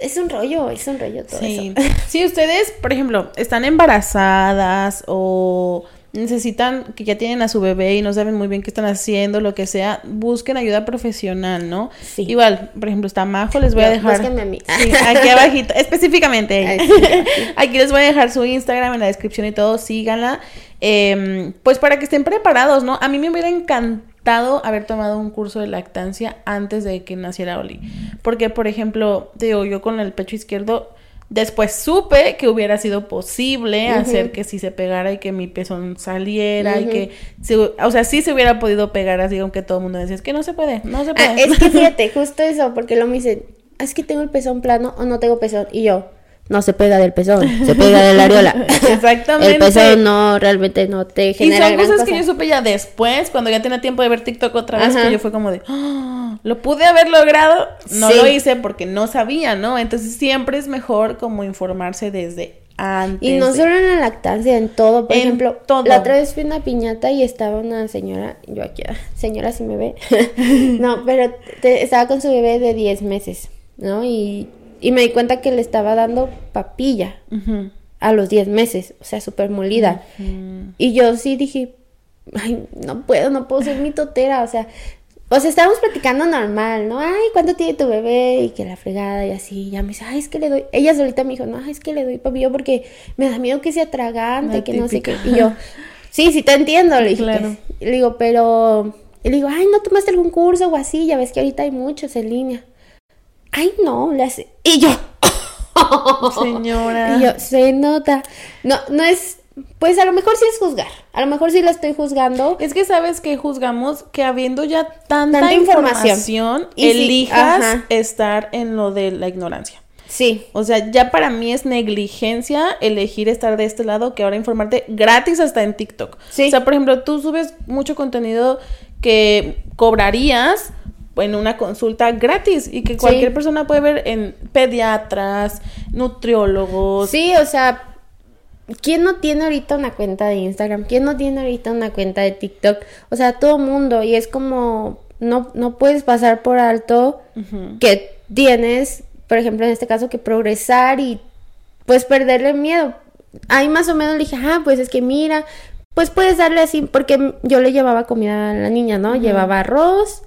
[0.00, 1.74] es un rollo, es un rollo todo Sí.
[1.76, 1.88] eso.
[2.08, 8.02] Si ustedes, por ejemplo, están embarazadas o necesitan que ya tienen a su bebé y
[8.02, 11.90] no saben muy bien qué están haciendo, lo que sea, busquen ayuda profesional, ¿no?
[12.00, 12.24] Sí.
[12.28, 14.24] Igual, por ejemplo, está Majo, les voy a dejar.
[14.24, 14.58] a mí.
[14.78, 16.60] Sí, aquí abajito, específicamente.
[16.60, 16.70] ella.
[16.70, 17.04] Ay, sí,
[17.56, 17.74] aquí.
[17.74, 20.40] Aquí les voy a dejar su Instagram en la descripción y todo, síganla.
[20.80, 22.98] Eh, pues para que estén preparados, ¿no?
[23.00, 27.58] A mí me hubiera encantado haber tomado un curso de lactancia antes de que naciera
[27.58, 27.80] Oli.
[28.22, 30.94] Porque, por ejemplo, te digo, yo con el pecho izquierdo,
[31.34, 35.96] después supe que hubiera sido posible hacer que si se pegara y que mi pezón
[35.98, 37.10] saliera y que,
[37.42, 40.22] se- o sea, sí se hubiera podido pegar así, aunque todo el mundo decía, es
[40.22, 41.28] que no se puede, no se puede.
[41.28, 43.42] Ah, es que fíjate, justo eso, porque lo me dicen,
[43.80, 45.66] es que tengo el pezón plano o no tengo pezón.
[45.72, 46.06] Y yo,
[46.48, 48.66] no se pega del pezón, se pega de la areola.
[48.88, 49.52] Exactamente.
[49.54, 52.60] El pezón no, realmente no te Y genera son gran cosas que yo supe ya
[52.60, 55.04] después, cuando ya tenía tiempo de ver TikTok otra vez, Ajá.
[55.06, 58.16] que yo fue como de, "Ah, lo pude haber logrado, no Sí.
[58.18, 59.78] lo hice porque no sabía, ¿no?
[59.78, 63.26] Entonces siempre es mejor como informarse desde antes.
[63.26, 65.06] Y no de- solo en la lactancia, en todo.
[65.06, 65.84] Por En ejemplo, todo.
[65.84, 69.52] la otra vez fui a una piñata y estaba una señora, yo aquí, ah, señora
[69.52, 69.94] si me ve,
[70.80, 74.04] no, pero te- estaba con su bebé de 10 meses, ¿no?
[74.04, 74.48] Y,
[74.80, 77.16] y me di cuenta que le estaba dando papilla
[78.00, 80.02] a los 10 meses, o sea, súper molida.
[80.78, 81.74] Y yo sí dije,
[82.34, 84.66] ay, no puedo, no puedo ser mi totera, o sea,
[85.30, 86.98] o sea, estábamos platicando normal, ¿no?
[87.00, 88.40] Ay, ¿cuánto tiene tu bebé?
[88.42, 90.94] Y que la fregada y así, ya me dice, ay, es que le doy, ella
[90.94, 92.84] solita me dijo, no, ay, es que le doy papillo porque
[93.16, 95.16] me da miedo que sea tragante, que no sé qué.
[95.24, 95.52] Y yo,
[96.10, 97.22] sí, sí te entiendo, le dije.
[97.22, 97.56] Claro.
[97.78, 101.06] que- le digo, pero, y le digo, ay, ¿no tomaste algún curso o así?
[101.06, 102.64] Ya ves que ahorita hay muchos en línea.
[103.56, 104.90] Ay, no, le hace, y yo,
[106.42, 107.16] Señora.
[107.16, 108.22] y yo, se nota.
[108.62, 109.38] No, no es.
[109.78, 110.88] Pues a lo mejor sí es juzgar.
[111.12, 112.56] A lo mejor sí la estoy juzgando.
[112.58, 116.68] Es que sabes que juzgamos que habiendo ya tanta, Tanta información, información.
[116.74, 119.80] Y sí, elijas estar en lo de la ignorancia.
[120.08, 120.46] Sí.
[120.52, 124.84] O sea, ya para mí es negligencia elegir estar de este lado que ahora informarte
[124.88, 126.18] gratis hasta en TikTok.
[126.30, 126.48] Sí.
[126.48, 128.58] O sea, por ejemplo, tú subes mucho contenido
[129.00, 130.72] que cobrarías
[131.16, 133.34] en una consulta gratis y que cualquier Sí.
[133.34, 137.10] persona puede ver en pediatras, nutriólogos.
[137.10, 137.82] Sí, o sea,
[138.80, 140.84] ¿quién no tiene ahorita una cuenta de Instagram?
[140.84, 142.78] ¿Quién no tiene ahorita una cuenta de TikTok?
[143.10, 144.02] O sea, todo mundo.
[144.02, 147.20] Y es como, no, no puedes pasar por alto
[147.80, 151.20] que tienes, por ejemplo, en este caso, que progresar y
[151.86, 152.94] pues perderle miedo.
[153.48, 155.44] Ahí más o menos le dije, ah, pues es que mira,
[155.94, 159.14] pues puedes darle así, porque yo le llevaba comida a la niña, ¿no?
[159.16, 160.22] Llevaba arroz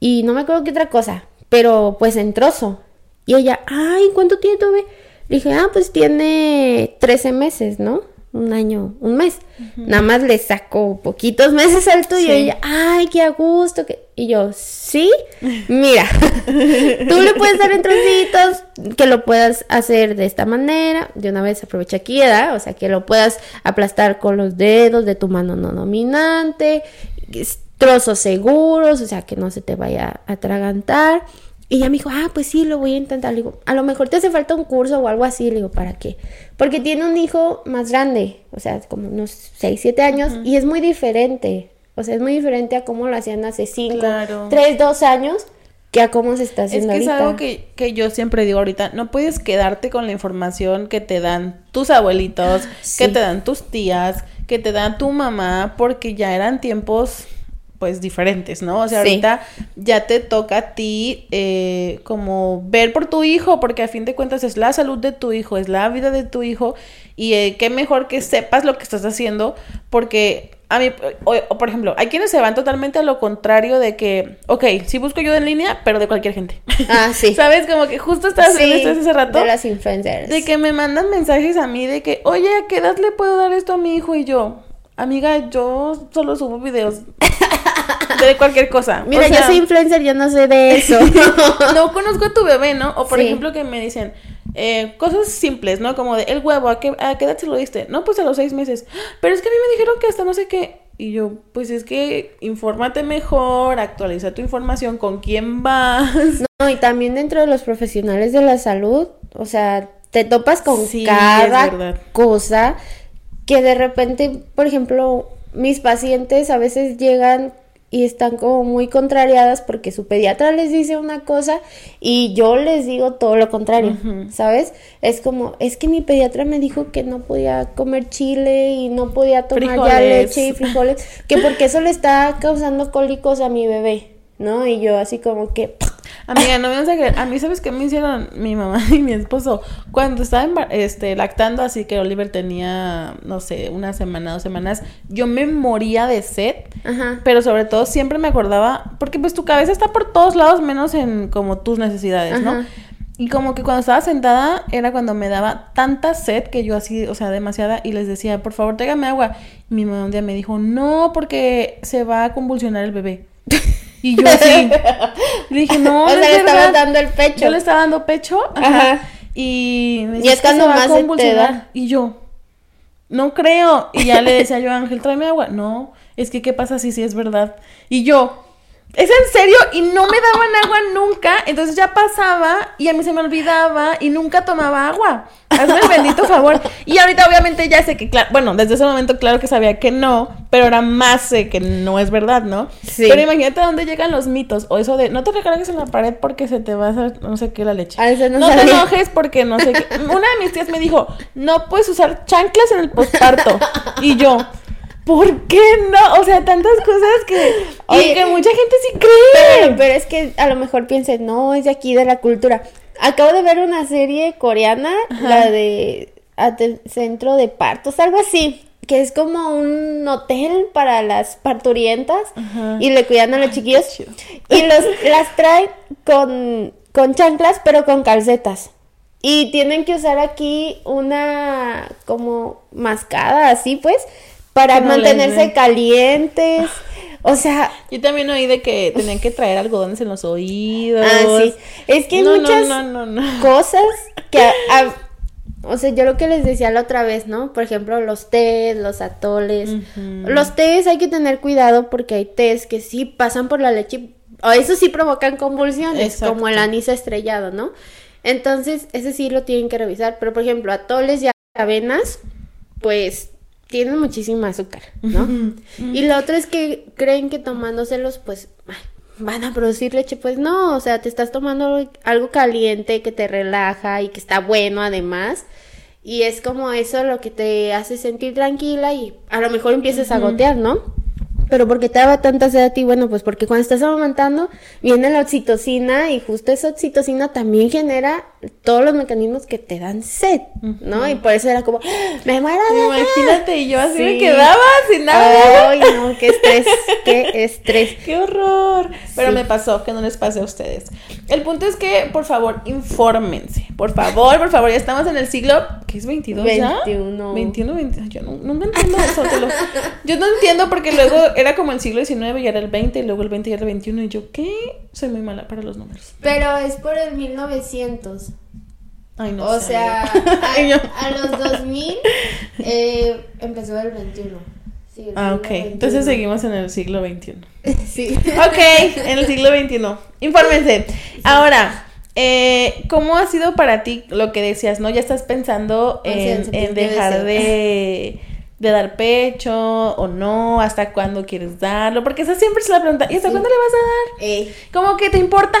[0.00, 2.80] y no me acuerdo qué otra cosa, pero pues en trozo.
[3.26, 4.86] Y ella, ay, ¿cuánto tiene tu bebé?
[5.28, 8.02] Le dije, ah, pues tiene 13 meses, ¿no?
[8.32, 9.38] Un año, un mes.
[9.76, 12.26] Nada más le saco poquitos meses al tuyo.
[12.26, 12.32] Sí.
[12.32, 13.86] Y ella, ay, qué a gusto.
[13.86, 14.06] que-".
[14.16, 15.10] Y yo, sí,
[15.68, 16.04] mira,
[16.46, 18.64] tú le puedes dar en trocitos,
[18.96, 21.10] que lo puedas hacer de esta manera.
[21.14, 22.54] De una vez aprovecha aquí, ¿verdad?
[22.54, 26.82] O sea, que lo puedas aplastar con los dedos de tu mano no dominante,
[27.78, 31.22] trozos seguros, o sea, que no se te vaya a atragantar.
[31.70, 33.32] Y ella me dijo, ah, pues sí, lo voy a intentar.
[33.32, 35.50] Le digo, a lo mejor te hace falta un curso o algo así.
[35.50, 36.16] Le digo, ¿para qué?
[36.56, 40.64] Porque tiene un hijo más grande, o sea, como unos 6, 7 años, y es
[40.64, 41.70] muy diferente.
[41.94, 44.46] O sea, es muy diferente a cómo lo hacían hace 5, Claro.
[44.48, 45.46] 3, 2 años,
[45.90, 48.58] que a cómo se está Es haciendo que es algo que, que yo siempre digo
[48.58, 53.04] ahorita, no puedes quedarte con la información que te dan tus abuelitos, Sí.
[53.04, 57.26] que te dan tus tías, que te dan tu mamá, porque ya eran tiempos
[57.78, 58.80] pues diferentes, ¿no?
[58.80, 59.08] O sea, Sí.
[59.10, 59.40] ahorita
[59.76, 64.14] ya te toca a ti eh, como ver por tu hijo, porque a fin de
[64.14, 66.74] cuentas es la salud de tu hijo, es la vida de tu hijo,
[67.16, 69.54] y eh, qué mejor que sepas lo que estás haciendo,
[69.90, 70.90] porque a mí,
[71.24, 74.64] o, o, por ejemplo, hay quienes se van totalmente a lo contrario de que, ok,
[74.86, 76.60] sí busco ayuda en línea, pero de cualquier gente.
[76.90, 77.34] Ah, sí.
[77.34, 77.66] ¿Sabes?
[77.66, 79.38] Como que justo estabas haciendo Sí, esto hace rato.
[79.38, 80.28] De las influencers.
[80.28, 83.36] De que me mandan mensajes a mí de que, oye, ¿a qué edad le puedo
[83.36, 84.14] dar esto a mi hijo?
[84.14, 84.60] Y yo,
[84.96, 87.00] amiga, yo solo subo videos
[88.20, 89.04] de cualquier cosa.
[89.06, 90.98] Mira, O sea, yo soy influencer, yo no sé de eso.
[91.74, 92.90] no conozco a tu bebé, ¿no?
[92.96, 93.26] O por Sí.
[93.26, 94.12] ejemplo que me dicen
[94.54, 95.94] eh, cosas simples, ¿no?
[95.94, 97.86] Como de el huevo, ¿a qué, ¿a qué edad se lo diste?
[97.88, 98.86] No, pues a los seis meses.
[99.20, 100.80] Pero es que a mí me dijeron que hasta no sé qué.
[101.00, 106.10] Y yo, pues es que infórmate mejor, actualiza tu información, con quién vas.
[106.60, 110.84] No, y también dentro de los profesionales de la salud, o sea, te topas con
[110.86, 111.70] Sí, cada
[112.10, 112.74] cosa
[113.46, 117.52] que de repente, por ejemplo, mis pacientes a veces llegan
[117.90, 121.60] y están como muy contrariadas porque su pediatra les dice una cosa
[122.00, 123.96] y yo les digo todo lo contrario,
[124.30, 124.74] ¿sabes?
[125.00, 129.14] Es como, es que mi pediatra me dijo que no podía comer chile y no
[129.14, 133.66] podía tomar ya leche y frijoles, que porque eso le está causando cólicos a mi
[133.66, 134.66] bebé, ¿no?
[134.66, 135.76] Y yo así como que
[136.28, 137.18] Amiga, no me vas a creer.
[137.18, 139.62] A mí, ¿sabes qué me hicieron mi mamá y mi esposo?
[139.90, 145.26] Cuando estaba este, lactando, así que Oliver tenía, no sé, una semana, dos semanas, yo
[145.26, 146.56] me moría de sed.
[146.84, 147.20] Ajá.
[147.24, 150.92] Pero sobre todo siempre me acordaba, porque pues tu cabeza está por todos lados, menos
[150.92, 152.62] en como tus necesidades, ¿no?
[153.16, 157.06] Y como que cuando estaba sentada era cuando me daba tanta sed que yo así,
[157.06, 159.32] o sea, demasiada, y les decía, por favor, tráigame agua.
[159.70, 163.27] Y mi mamá un día me dijo, no, porque se va a convulsionar el bebé.
[164.02, 164.70] Y yo así.
[165.50, 167.40] le dije, no, o sea, le estaba dando el pecho.
[167.40, 168.40] Yo le estaba dando pecho.
[168.54, 169.00] Ajá.
[169.34, 171.68] Y me y es cuando más te da.
[171.72, 172.16] Y yo,
[173.08, 173.90] no creo.
[173.92, 175.48] Y ya le decía yo, Ángel, tráeme agua.
[175.48, 177.56] No, es que, ¿qué pasa si sí es verdad?
[177.88, 178.44] Y yo,
[178.94, 183.04] es en serio y no me daban agua nunca, entonces ya pasaba y a mí
[183.04, 185.28] se me olvidaba y nunca tomaba agua.
[185.50, 186.60] Hazme el bendito favor.
[186.84, 189.90] Y ahorita obviamente ya sé que, claro, bueno, desde ese momento claro que sabía que
[189.90, 192.68] no, pero ahora más sé que no es verdad, ¿no?
[192.82, 193.06] Sí.
[193.08, 195.86] Pero imagínate a dónde llegan los mitos o eso de no te recargues en la
[195.86, 197.98] pared porque se te va a hacer no sé qué la leche.
[198.30, 199.86] no, no te enojes porque no sé qué.
[200.04, 203.60] Una de mis tías me dijo, no puedes usar chanclas en el posparto.
[204.00, 204.38] Y yo,
[205.08, 206.20] ¿Por qué no?
[206.20, 207.64] O sea, tantas cosas que,
[208.10, 209.74] y que mucha gente sí cree.
[209.74, 212.62] Pero, es que a lo mejor piensen, no, es de aquí, de la cultura.
[213.00, 214.92] Acabo de ver una serie coreana,
[215.22, 216.12] la de
[216.86, 222.20] Centro de Partos, algo así, que es como un hotel para las parturientas
[222.78, 223.86] y le cuidan a los chiquillos.
[224.50, 225.70] Y los, las traen
[226.04, 228.72] con, con chanclas, pero con calcetas.
[229.22, 233.96] Y tienen que usar aquí una como mascada, así pues
[234.52, 236.68] para mantenerse calientes.
[237.22, 241.04] O sea, yo también oí de que tenían que traer algodones en los oídos.
[241.04, 241.54] Ah, sí.
[241.86, 242.68] Es que hay muchas
[243.40, 243.82] cosas
[244.30, 244.40] que
[245.62, 247.52] o sea, yo lo que les decía la otra vez, ¿no?
[247.52, 249.70] Por ejemplo, los tés, los atoles.
[249.96, 254.14] Los tés hay que tener cuidado porque hay tés que sí pasan por la leche
[254.42, 257.72] o eso sí provocan convulsiones, como el anís estrellado, ¿no?
[258.22, 262.20] Entonces, ese sí lo tienen que revisar, pero por ejemplo, atoles y avenas,
[262.80, 263.30] pues
[263.68, 265.28] tienen muchísima azúcar, ¿no?
[265.78, 268.48] Y lo otro es que creen que tomándoselos, pues,
[269.18, 270.16] van a producir leche.
[270.16, 274.40] Pues no, o sea, te estás tomando algo caliente que te relaja y que está
[274.40, 275.44] bueno además.
[276.02, 280.10] Y es como eso lo que te hace sentir tranquila y a lo mejor empiezas
[280.10, 280.96] a gotear, ¿no?
[281.48, 284.48] pero porque te daba tanta sed a ti, bueno, pues porque cuando estás amamantando
[284.82, 288.26] viene la oxitocina y justo esa oxitocina también genera
[288.62, 290.40] todos los mecanismos que te dan sed,
[290.80, 291.08] ¿no?
[291.08, 292.20] Y por eso era como, ¡Ah!
[292.24, 295.70] me muero de Imagínate, y yo así me quedaba sin nada.
[295.70, 296.66] Ay, no, qué estrés,
[297.04, 297.96] qué estrés.
[298.04, 298.90] qué horror.
[299.16, 300.84] Pero me pasó, que no les pase a ustedes.
[301.28, 303.66] El punto es que, por favor, infórmense.
[303.76, 305.54] Por favor, por favor, ya estamos en el siglo,
[305.86, 306.80] ¿qué es 22 ya?
[306.86, 307.34] 21.
[307.34, 308.08] 21, 21.
[308.08, 309.22] Yo no, no entiendo eso.
[310.04, 313.02] yo no entiendo porque luego era como el siglo XIX y era el 20 y
[313.02, 314.52] luego el 20 y era el 21 y yo, ¿qué?
[314.92, 316.14] Soy muy mala para los números.
[316.20, 318.27] Pero es por el 1900.
[319.16, 320.02] Ay, no o sea,
[321.00, 321.96] a, los 2000
[322.60, 324.38] eh, empezó el 21.
[324.94, 325.46] Sí, ah, ok.
[325.50, 327.34] Entonces seguimos en el siglo XXI.
[327.86, 328.16] sí.
[328.16, 328.58] Ok,
[328.96, 329.86] en el siglo XXI.
[330.20, 330.86] Infórmense.
[331.24, 334.88] Ahora, eh, ¿cómo ha sido para ti lo que decías, no?
[334.88, 338.20] Ya estás pensando en, en dejar de
[338.58, 343.06] de dar pecho o no, hasta cuándo quieres darlo, porque esa siempre es la pregunta,
[343.08, 344.28] ¿y hasta cuándo le vas a dar?
[344.28, 344.54] Eh.
[344.72, 345.58] ¿Cómo que te importa?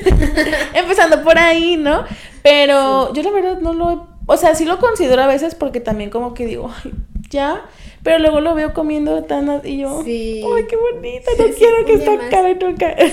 [0.74, 2.04] Empezando por ahí, ¿no?
[2.42, 6.08] Pero yo la verdad no lo, o sea, sí lo considero a veces porque también
[6.08, 6.92] como que digo, ay,
[7.28, 7.66] ya,
[8.02, 12.28] pero luego lo veo comiendo tan y yo, ay, qué bonita, no quiero que esta
[12.30, 12.96] cara nunca.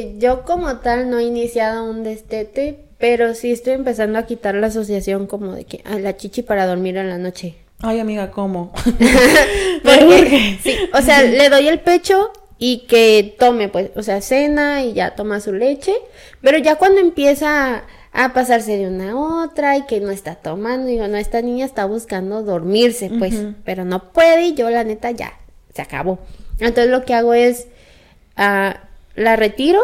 [0.00, 4.54] Que yo como tal no he iniciado un destete, pero sí estoy empezando a quitar
[4.54, 7.56] la asociación como de que a la chichi para dormir en la noche.
[7.80, 8.72] Ay, amiga, ¿cómo?
[9.82, 14.84] Porque, sí, o sea, le doy el pecho y que tome, pues, o sea, cena
[14.84, 15.94] y ya toma su leche,
[16.42, 20.86] pero ya cuando empieza a pasarse de una a otra y que no está tomando,
[20.86, 23.34] digo, no, esta niña está buscando dormirse, pues,
[23.64, 25.38] pero no puede y yo la neta ya,
[25.74, 26.18] se acabó.
[26.58, 27.66] Entonces lo que hago es,
[28.36, 28.74] uh,
[29.20, 29.80] la retiro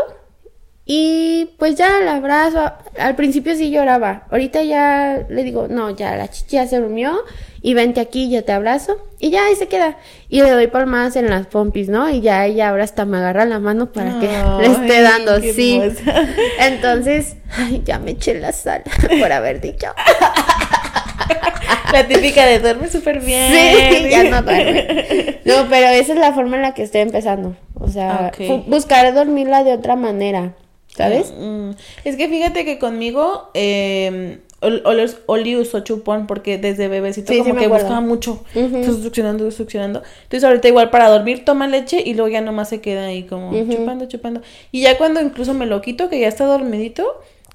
[0.88, 2.72] y pues ya la abrazo.
[2.96, 4.28] Al principio sí lloraba.
[4.30, 7.18] Ahorita ya le digo, no, ya la chichi ya se durmió.
[7.60, 8.96] Y vente aquí, yo te abrazo.
[9.18, 9.98] Y ya ahí se queda.
[10.28, 12.08] Y le doy palmadas en las pompis, ¿no?
[12.08, 14.28] Y ya ella ahora hasta me agarra la mano para que
[14.60, 15.40] le esté dando.
[15.40, 15.82] Sí.
[16.60, 18.84] Entonces, ay, ya me eché la sal
[19.20, 19.88] por haber dicho.
[21.92, 23.52] la típica de duerme súper bien.
[23.52, 25.40] Sí, ya no duerme.
[25.44, 27.56] No, pero esa es la forma en la que estoy empezando.
[27.74, 28.66] O sea, Ok.
[28.66, 30.54] buscar dormirla de otra manera,
[30.96, 31.32] ¿sabes?
[31.38, 31.70] Mm,
[32.04, 37.38] Es que fíjate que conmigo eh, ol- ol- Oli usó chupón porque desde bebecito Sí,
[37.40, 37.84] como que acuerdo.
[37.84, 38.42] buscaba mucho.
[38.54, 40.02] Entonces succionando, succionando.
[40.24, 43.52] Entonces ahorita igual para dormir toma leche y luego ya nomás se queda ahí como
[43.70, 44.40] chupando, chupando.
[44.72, 47.06] Y ya cuando incluso me lo quito, que ya está dormidito,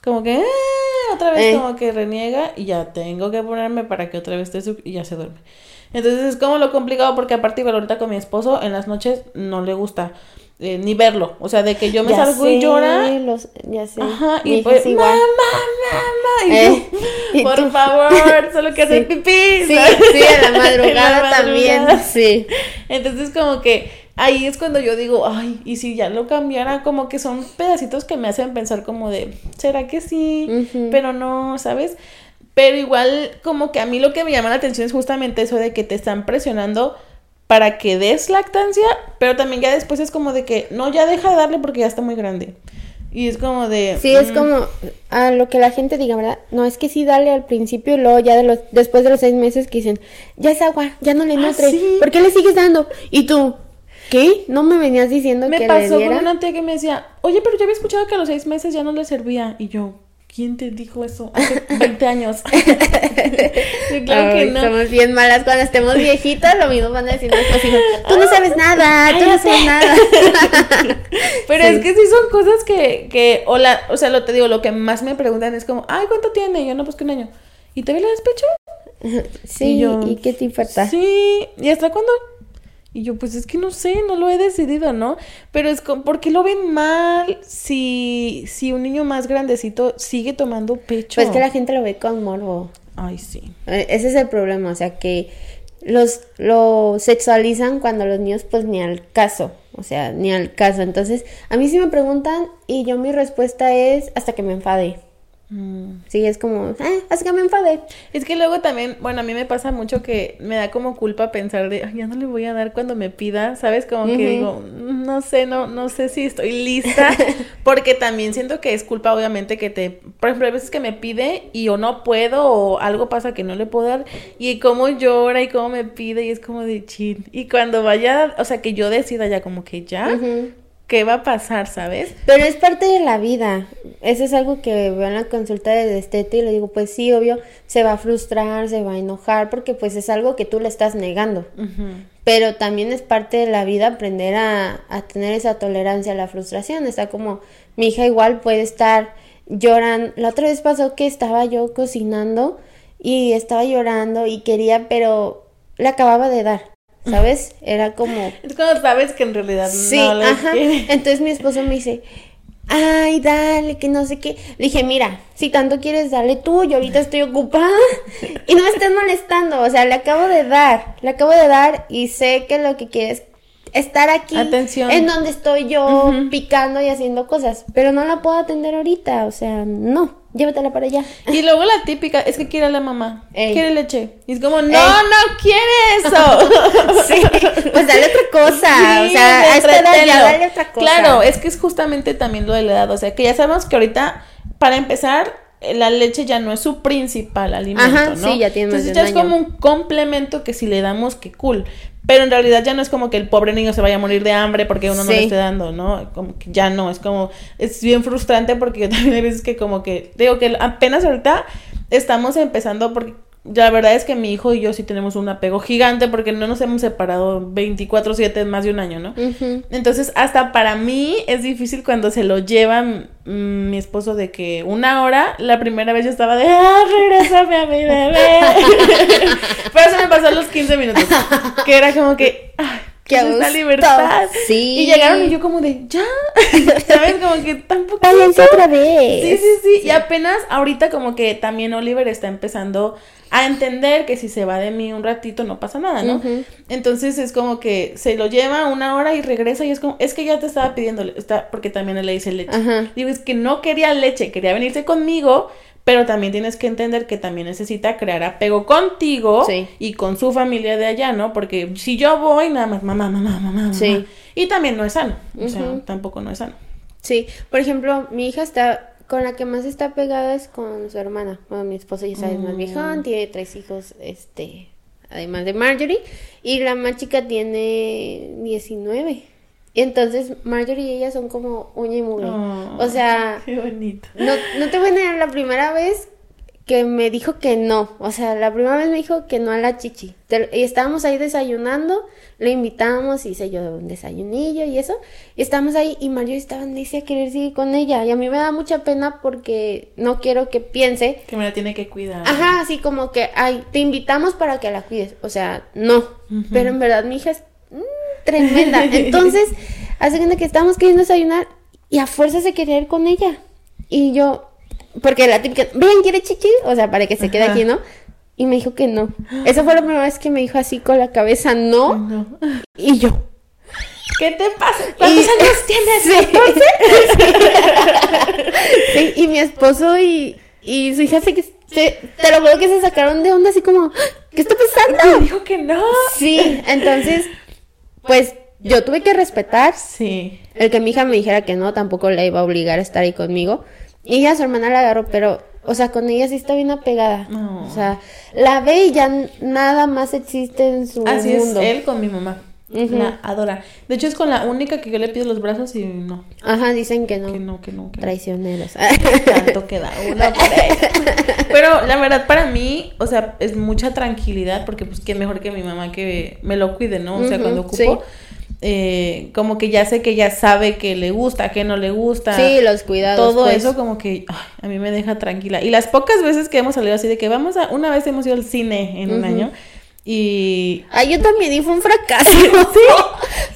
[0.04, 1.58] como que "Ah", otra vez Eh.
[1.60, 4.94] como que reniega y ya tengo que ponerme para que otra vez esté su- y
[4.94, 5.38] ya se duerme.
[5.94, 9.24] Entonces es como lo complicado porque aparte igual ahorita con mi esposo en las noches
[9.34, 10.14] no le gusta
[10.64, 11.34] eh, ni verlo.
[11.40, 14.00] O sea, de que yo me Ya salgo y llora los- ya sé.
[14.00, 16.86] Ajá, Mi y pues, mamá, mamá, y Eh,
[17.34, 18.12] y por tú- favor,
[18.54, 19.16] solo que hacer Sí.
[19.16, 19.66] pipí.
[19.66, 19.76] Sí, sí,
[20.24, 22.46] a la En la madrugada también, sí.
[22.90, 27.10] Entonces, como que ahí es cuando yo digo, ay, y si ya lo cambiara, como
[27.10, 30.70] que son pedacitos que me hacen pensar como de, ¿será que sí?
[30.92, 31.98] Pero no, ¿sabes?
[32.54, 35.56] Pero igual, como que a mí lo que me llama la atención es justamente eso
[35.56, 36.96] de que te están presionando
[37.48, 38.86] para que des lactancia,
[39.20, 41.88] pero también ya después es como de que, no, ya deja de darle porque ya
[41.88, 42.54] está muy grande.
[43.14, 43.98] Y es como de...
[44.02, 44.66] Sí, es mm, como
[45.10, 46.40] a lo que la gente diga, ¿verdad?
[46.52, 49.20] No, es que sí dale al principio y luego ya de los, después de los
[49.20, 50.00] seis meses que dicen,
[50.38, 51.98] ya es agua, ya no le Ah, nutre, sí.
[52.00, 52.88] ¿por qué le sigues dando?
[53.10, 53.56] Y tú,
[54.12, 54.44] ¿qué?
[54.48, 56.20] ¿No me venías diciendo Me que pasó le con diera?
[56.20, 58.74] una tía que me decía, oye, pero yo había escuchado que a los seis meses
[58.76, 59.56] ya no le servía.
[59.58, 59.96] Y yo,
[60.34, 61.32] ¿quién te dijo eso?
[61.34, 62.44] Hace 20 años.
[63.92, 64.62] Sí, claro que no.
[64.62, 67.82] Somos bien malas cuando estemos viejitas, lo mismo van a decir nuestros hijos.
[68.08, 69.96] Tú no sabes nada, tú no sabes nada.
[71.48, 71.70] Pero Sí.
[71.76, 74.62] es que sí son cosas que, que o, la, o sea, lo te digo, lo
[74.62, 76.62] que más me preguntan es como, ay, ¿cuánto tiene?
[76.62, 77.30] Y yo, no, pues que un año.
[77.76, 78.46] ¿Y te ve la despecho?
[79.46, 80.88] Sí, Y yo, ¿y qué te importa?
[80.88, 82.12] Sí, ¿y hasta cuándo?
[82.94, 85.16] Y yo, pues es que no sé, no lo he decidido, ¿no?
[85.52, 90.34] Pero es como, ¿por qué lo ven mal si, si un niño más grandecito sigue
[90.34, 91.22] tomando pecho?
[91.22, 92.70] Pues que la gente lo ve con morbo.
[92.98, 93.54] Ay, sí.
[93.68, 95.30] Eh, Ese es el problema, o sea que
[95.84, 100.82] los lo sexualizan cuando los niños pues ni al caso, o sea, ni al caso.
[100.82, 105.00] Entonces, a mí sí me preguntan y yo mi respuesta es hasta que me enfade.
[105.52, 106.04] Mm.
[106.08, 107.82] Sí, es como, eh, hasta que me enfade.
[108.14, 111.32] Es que luego también, bueno, a mí me pasa mucho que me da como culpa
[111.34, 113.86] pensar de, "Ay, ya no le voy a dar cuando me pida, ¿sabes?
[113.86, 117.10] Como que digo, "Mm, no sé, no, no sé si estoy lista,
[117.66, 120.94] porque también siento que es culpa, obviamente, que te, por ejemplo, hay veces que me
[120.94, 124.06] pide y o no puedo o algo pasa que no le puedo dar
[124.40, 127.26] y cómo llora y cómo me pide y es como de chin.
[127.34, 130.52] Y cuando vaya, o sea, que yo decida ya como que ya, Ujú.
[130.92, 132.14] ¿Qué va a pasar, sabes?
[132.26, 133.66] Pero es parte de la vida.
[134.02, 137.14] Eso es algo que veo en la consulta de destete y le digo, pues sí,
[137.14, 140.60] obvio, se va a frustrar, se va a enojar, porque pues es algo que tú
[140.60, 141.46] le estás negando.
[142.26, 146.28] Pero también es parte de la vida aprender a, a tener esa tolerancia a la
[146.28, 146.86] frustración.
[146.86, 147.40] Está como
[147.78, 149.14] mi hija igual puede estar
[149.48, 150.12] llorando.
[150.18, 152.60] La otra vez pasó que estaba yo cocinando
[153.00, 155.46] y estaba llorando y quería, pero
[155.78, 156.71] le acababa de dar,
[157.10, 157.56] ¿sabes?
[157.62, 158.32] Era como...
[158.44, 160.52] Es cuando sabes que en realidad Sí, no le ajá.
[160.52, 160.86] quiere.
[160.90, 162.02] Entonces mi esposo me dice,
[162.68, 164.38] ay, dale, que no sé qué.
[164.58, 167.70] Le dije, mira, si tanto quieres, dale tú, yo ahorita estoy ocupada
[168.48, 169.62] y no me estés molestando.
[169.62, 172.88] O sea, le acabo de dar, le acabo de dar y sé que lo que
[172.88, 173.24] quieres
[173.74, 174.92] estar aquí Atención.
[174.92, 179.32] en donde estoy yo picando y haciendo cosas, pero no la puedo atender ahorita, o
[179.32, 181.04] sea, no, llévatela para allá.
[181.28, 183.54] Y luego la típica es que quiere a la mamá, Ey.
[183.54, 184.18] quiere leche.
[184.28, 184.74] Y es como, no, Ey.
[184.74, 185.62] no quiere
[186.04, 186.50] eso.
[187.08, 187.22] Sí,
[187.72, 190.14] pues dale otra cosa, o sea, a esta edad ya entreténlo.
[190.24, 190.80] dale otra cosa.
[190.86, 192.92] Claro, es que es justamente también lo de la edad.
[192.92, 194.24] O sea, que ya sabemos que ahorita,
[194.60, 195.34] para empezar,
[195.76, 198.32] la leche ya no es su principal alimento, Ajá, ¿no?
[198.34, 201.66] sí, ya tiene Entonces ya es como un complemento que si le damos, que cool.
[202.08, 204.24] Pero en realidad ya no es como que el pobre niño se vaya a morir
[204.24, 206.10] de hambre porque uno no le esté dando, ¿no?
[206.14, 209.84] Como que ya no, es como, es bien frustrante porque también hay veces que como
[209.84, 211.46] que, digo que apenas ahorita
[211.92, 215.60] estamos empezando porque la verdad es que mi hijo y yo sí tenemos un apego
[215.60, 219.16] gigante porque no nos hemos separado 24/7 en más de un año, ¿no?
[219.72, 224.64] Entonces, hasta para mí es difícil cuando se lo lleva mm, mi esposo de que
[224.64, 228.40] una hora, la primera vez yo estaba de, ah, regrésame a mi bebé.
[229.74, 231.06] Pero eso me pasó los 15 minutos,
[231.66, 232.80] que era como que, ay,
[233.12, 233.58] Qué ¿qué es esta gusto.
[233.58, 234.28] libertad?
[234.48, 234.80] Sí.
[234.80, 236.04] Y llegaron y yo como de, ya,
[236.88, 237.16] ¿sabes?
[237.16, 238.00] Como que tampoco.
[238.02, 239.22] Váyanse otra vez.
[239.22, 242.96] Sí, sí, sí, Y apenas ahorita como que también Oliver está empezando
[243.30, 246.22] a entender que si se va de mí un ratito no pasa nada, ¿no?
[246.68, 250.14] Entonces es como que se lo lleva una hora y regresa y es como, es
[250.14, 252.52] que ya te estaba pidiendo, está, porque también le dice leche.
[252.54, 252.92] Ajá.
[252.94, 255.50] Digo, es que no quería leche, quería venirse conmigo,
[255.84, 259.68] pero también tienes que entender que también necesita crear apego contigo Sí.
[259.80, 261.34] y con su familia de allá, ¿no?
[261.34, 263.74] Porque si yo voy, nada más, mamá, mamá, mamá, mamá.
[263.74, 264.06] Sí.
[264.36, 266.54] Y también no es sano, o sea, tampoco no es sano.
[267.02, 270.98] Sí, por ejemplo, mi hija está con la que más está pegada es con su
[270.98, 271.40] hermana.
[271.50, 272.58] Bueno, mi esposo ya sabes, más Mm.
[272.58, 274.70] viejón, tiene tres hijos, este,
[275.10, 276.00] además de Marjorie.
[276.44, 279.24] Y la más chica tiene 19.
[279.74, 282.28] Y entonces Marjorie y ella son como uña y mugre.
[282.28, 284.08] Oh, o sea, Qué bonito.
[284.16, 286.10] no, no te voy a negar la primera vez
[286.66, 287.90] que me dijo que no.
[288.00, 290.14] O sea, la primera vez me dijo que no a la chichi.
[290.28, 292.06] Te- Y estábamos ahí desayunando,
[292.38, 294.94] le invitamos, hice yo un desayunillo y eso.
[295.36, 298.06] Y estábamos ahí y Mario estaba necia a querer seguir con ella.
[298.06, 301.22] Y a mí me da mucha pena porque no quiero que piense.
[301.28, 302.24] Que me la tiene que cuidar.
[302.28, 305.16] Ajá, así como que, ay, te invitamos para que la cuides.
[305.22, 306.04] O sea, no.
[306.54, 307.80] Pero en verdad mi hija es mm,
[308.26, 308.84] tremenda.
[308.92, 309.50] Entonces,
[310.00, 311.48] hace cuenta que estábamos queriendo desayunar
[311.90, 313.38] y a fuerza se quería ir con ella.
[313.90, 314.50] Y yo,
[315.02, 316.50] porque la típica, ven, ¿quiere chichi?
[316.66, 317.52] O sea, para que se quede Ajá.
[317.54, 317.80] aquí, ¿no?
[318.38, 319.10] Y me dijo que no.
[319.46, 321.96] Esa fue la primera vez que me dijo así con la cabeza, no.
[321.98, 322.26] No.
[322.78, 323.10] Y yo.
[324.20, 324.84] ¿Qué te pasa?
[324.98, 326.04] ¿Cuántos Y- años tienes?
[326.04, 326.12] Sí.
[328.94, 332.82] Sí, y mi esposo y, y su hija se, se- te lo juro que se
[332.82, 333.92] sacaron de onda así como,
[334.32, 335.20] ¿qué está Me pasando?
[335.20, 335.82] dijo que no.
[336.16, 337.26] Sí, entonces,
[338.04, 340.40] pues yo tuve que respetar Sí.
[340.56, 343.04] el que mi hija me dijera que no, tampoco la iba a obligar a estar
[343.04, 343.64] ahí conmigo.
[344.04, 347.28] Y ella, su hermana la agarró, pero, o sea, con ella sí está bien apegada.
[347.30, 347.66] No.
[347.66, 348.00] O sea,
[348.34, 349.10] la ve y ya
[349.42, 351.62] nada más existe en su Así mundo.
[351.62, 352.42] es él con mi mamá.
[352.74, 353.64] La adora.
[353.88, 356.24] De hecho, es con la única que yo le pido los brazos y no.
[356.42, 357.32] Ajá, dicen que no.
[357.34, 358.00] Que no, que no, que.
[358.00, 358.74] Traicioneros.
[359.26, 360.70] Tanto queda uno por ahí.
[361.52, 365.52] Pero la verdad, para mí, o sea, es mucha tranquilidad porque, pues, qué mejor que
[365.52, 367.18] mi mamá que me lo cuide, ¿no?
[367.18, 367.90] O sea, cuando ocupo, sí.
[368.62, 372.36] eh, como que ya sé que ella sabe que le gusta, que no le gusta.
[372.38, 373.34] sí, los cuidados.
[373.34, 373.58] Todo pues.
[373.58, 375.62] eso como que ay, a mí me deja tranquila.
[375.62, 378.26] Y las pocas veces que hemos salido así de que vamos a, una vez hemos
[378.26, 379.52] ido al cine en un año
[380.04, 382.30] y Ay, yo también, y fue un fracaso.
[382.74, 382.80] ¿Sí?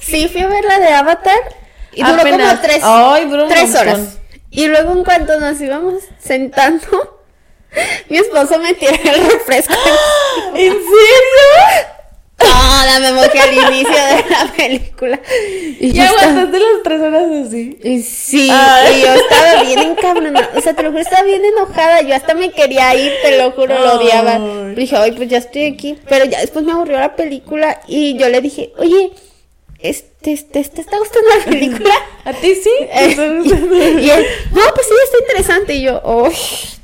[0.00, 1.38] sí, fui a ver la de Avatar
[1.92, 4.18] y duró como tres, Ay, duró un tres horas.
[4.50, 7.24] Y luego en cuanto nos íbamos sentando,
[8.08, 9.74] mi esposo me tiró el refresco.
[10.54, 11.95] ¿En serio?
[12.36, 15.20] Toda me mojé al inicio de la película.
[15.80, 17.78] Y Y yo estaba- aguantaste las tres horas así.
[17.82, 18.98] y sí, Ay.
[18.98, 22.34] y yo estaba bien encabronada, o sea, te lo juro, estaba bien enojada, yo hasta
[22.34, 24.38] me quería ir, te lo juro, lo odiaba.
[24.74, 28.28] Dije, ay, pues ya estoy aquí, pero ya después me aburrió la película y yo
[28.28, 29.10] le dije, oye,
[29.78, 31.94] este, ¿te está gustando la película?
[32.24, 32.70] ¿A ti sí?
[32.80, 36.28] Eh, y, y él, no, pues sí, está interesante, y yo, oh,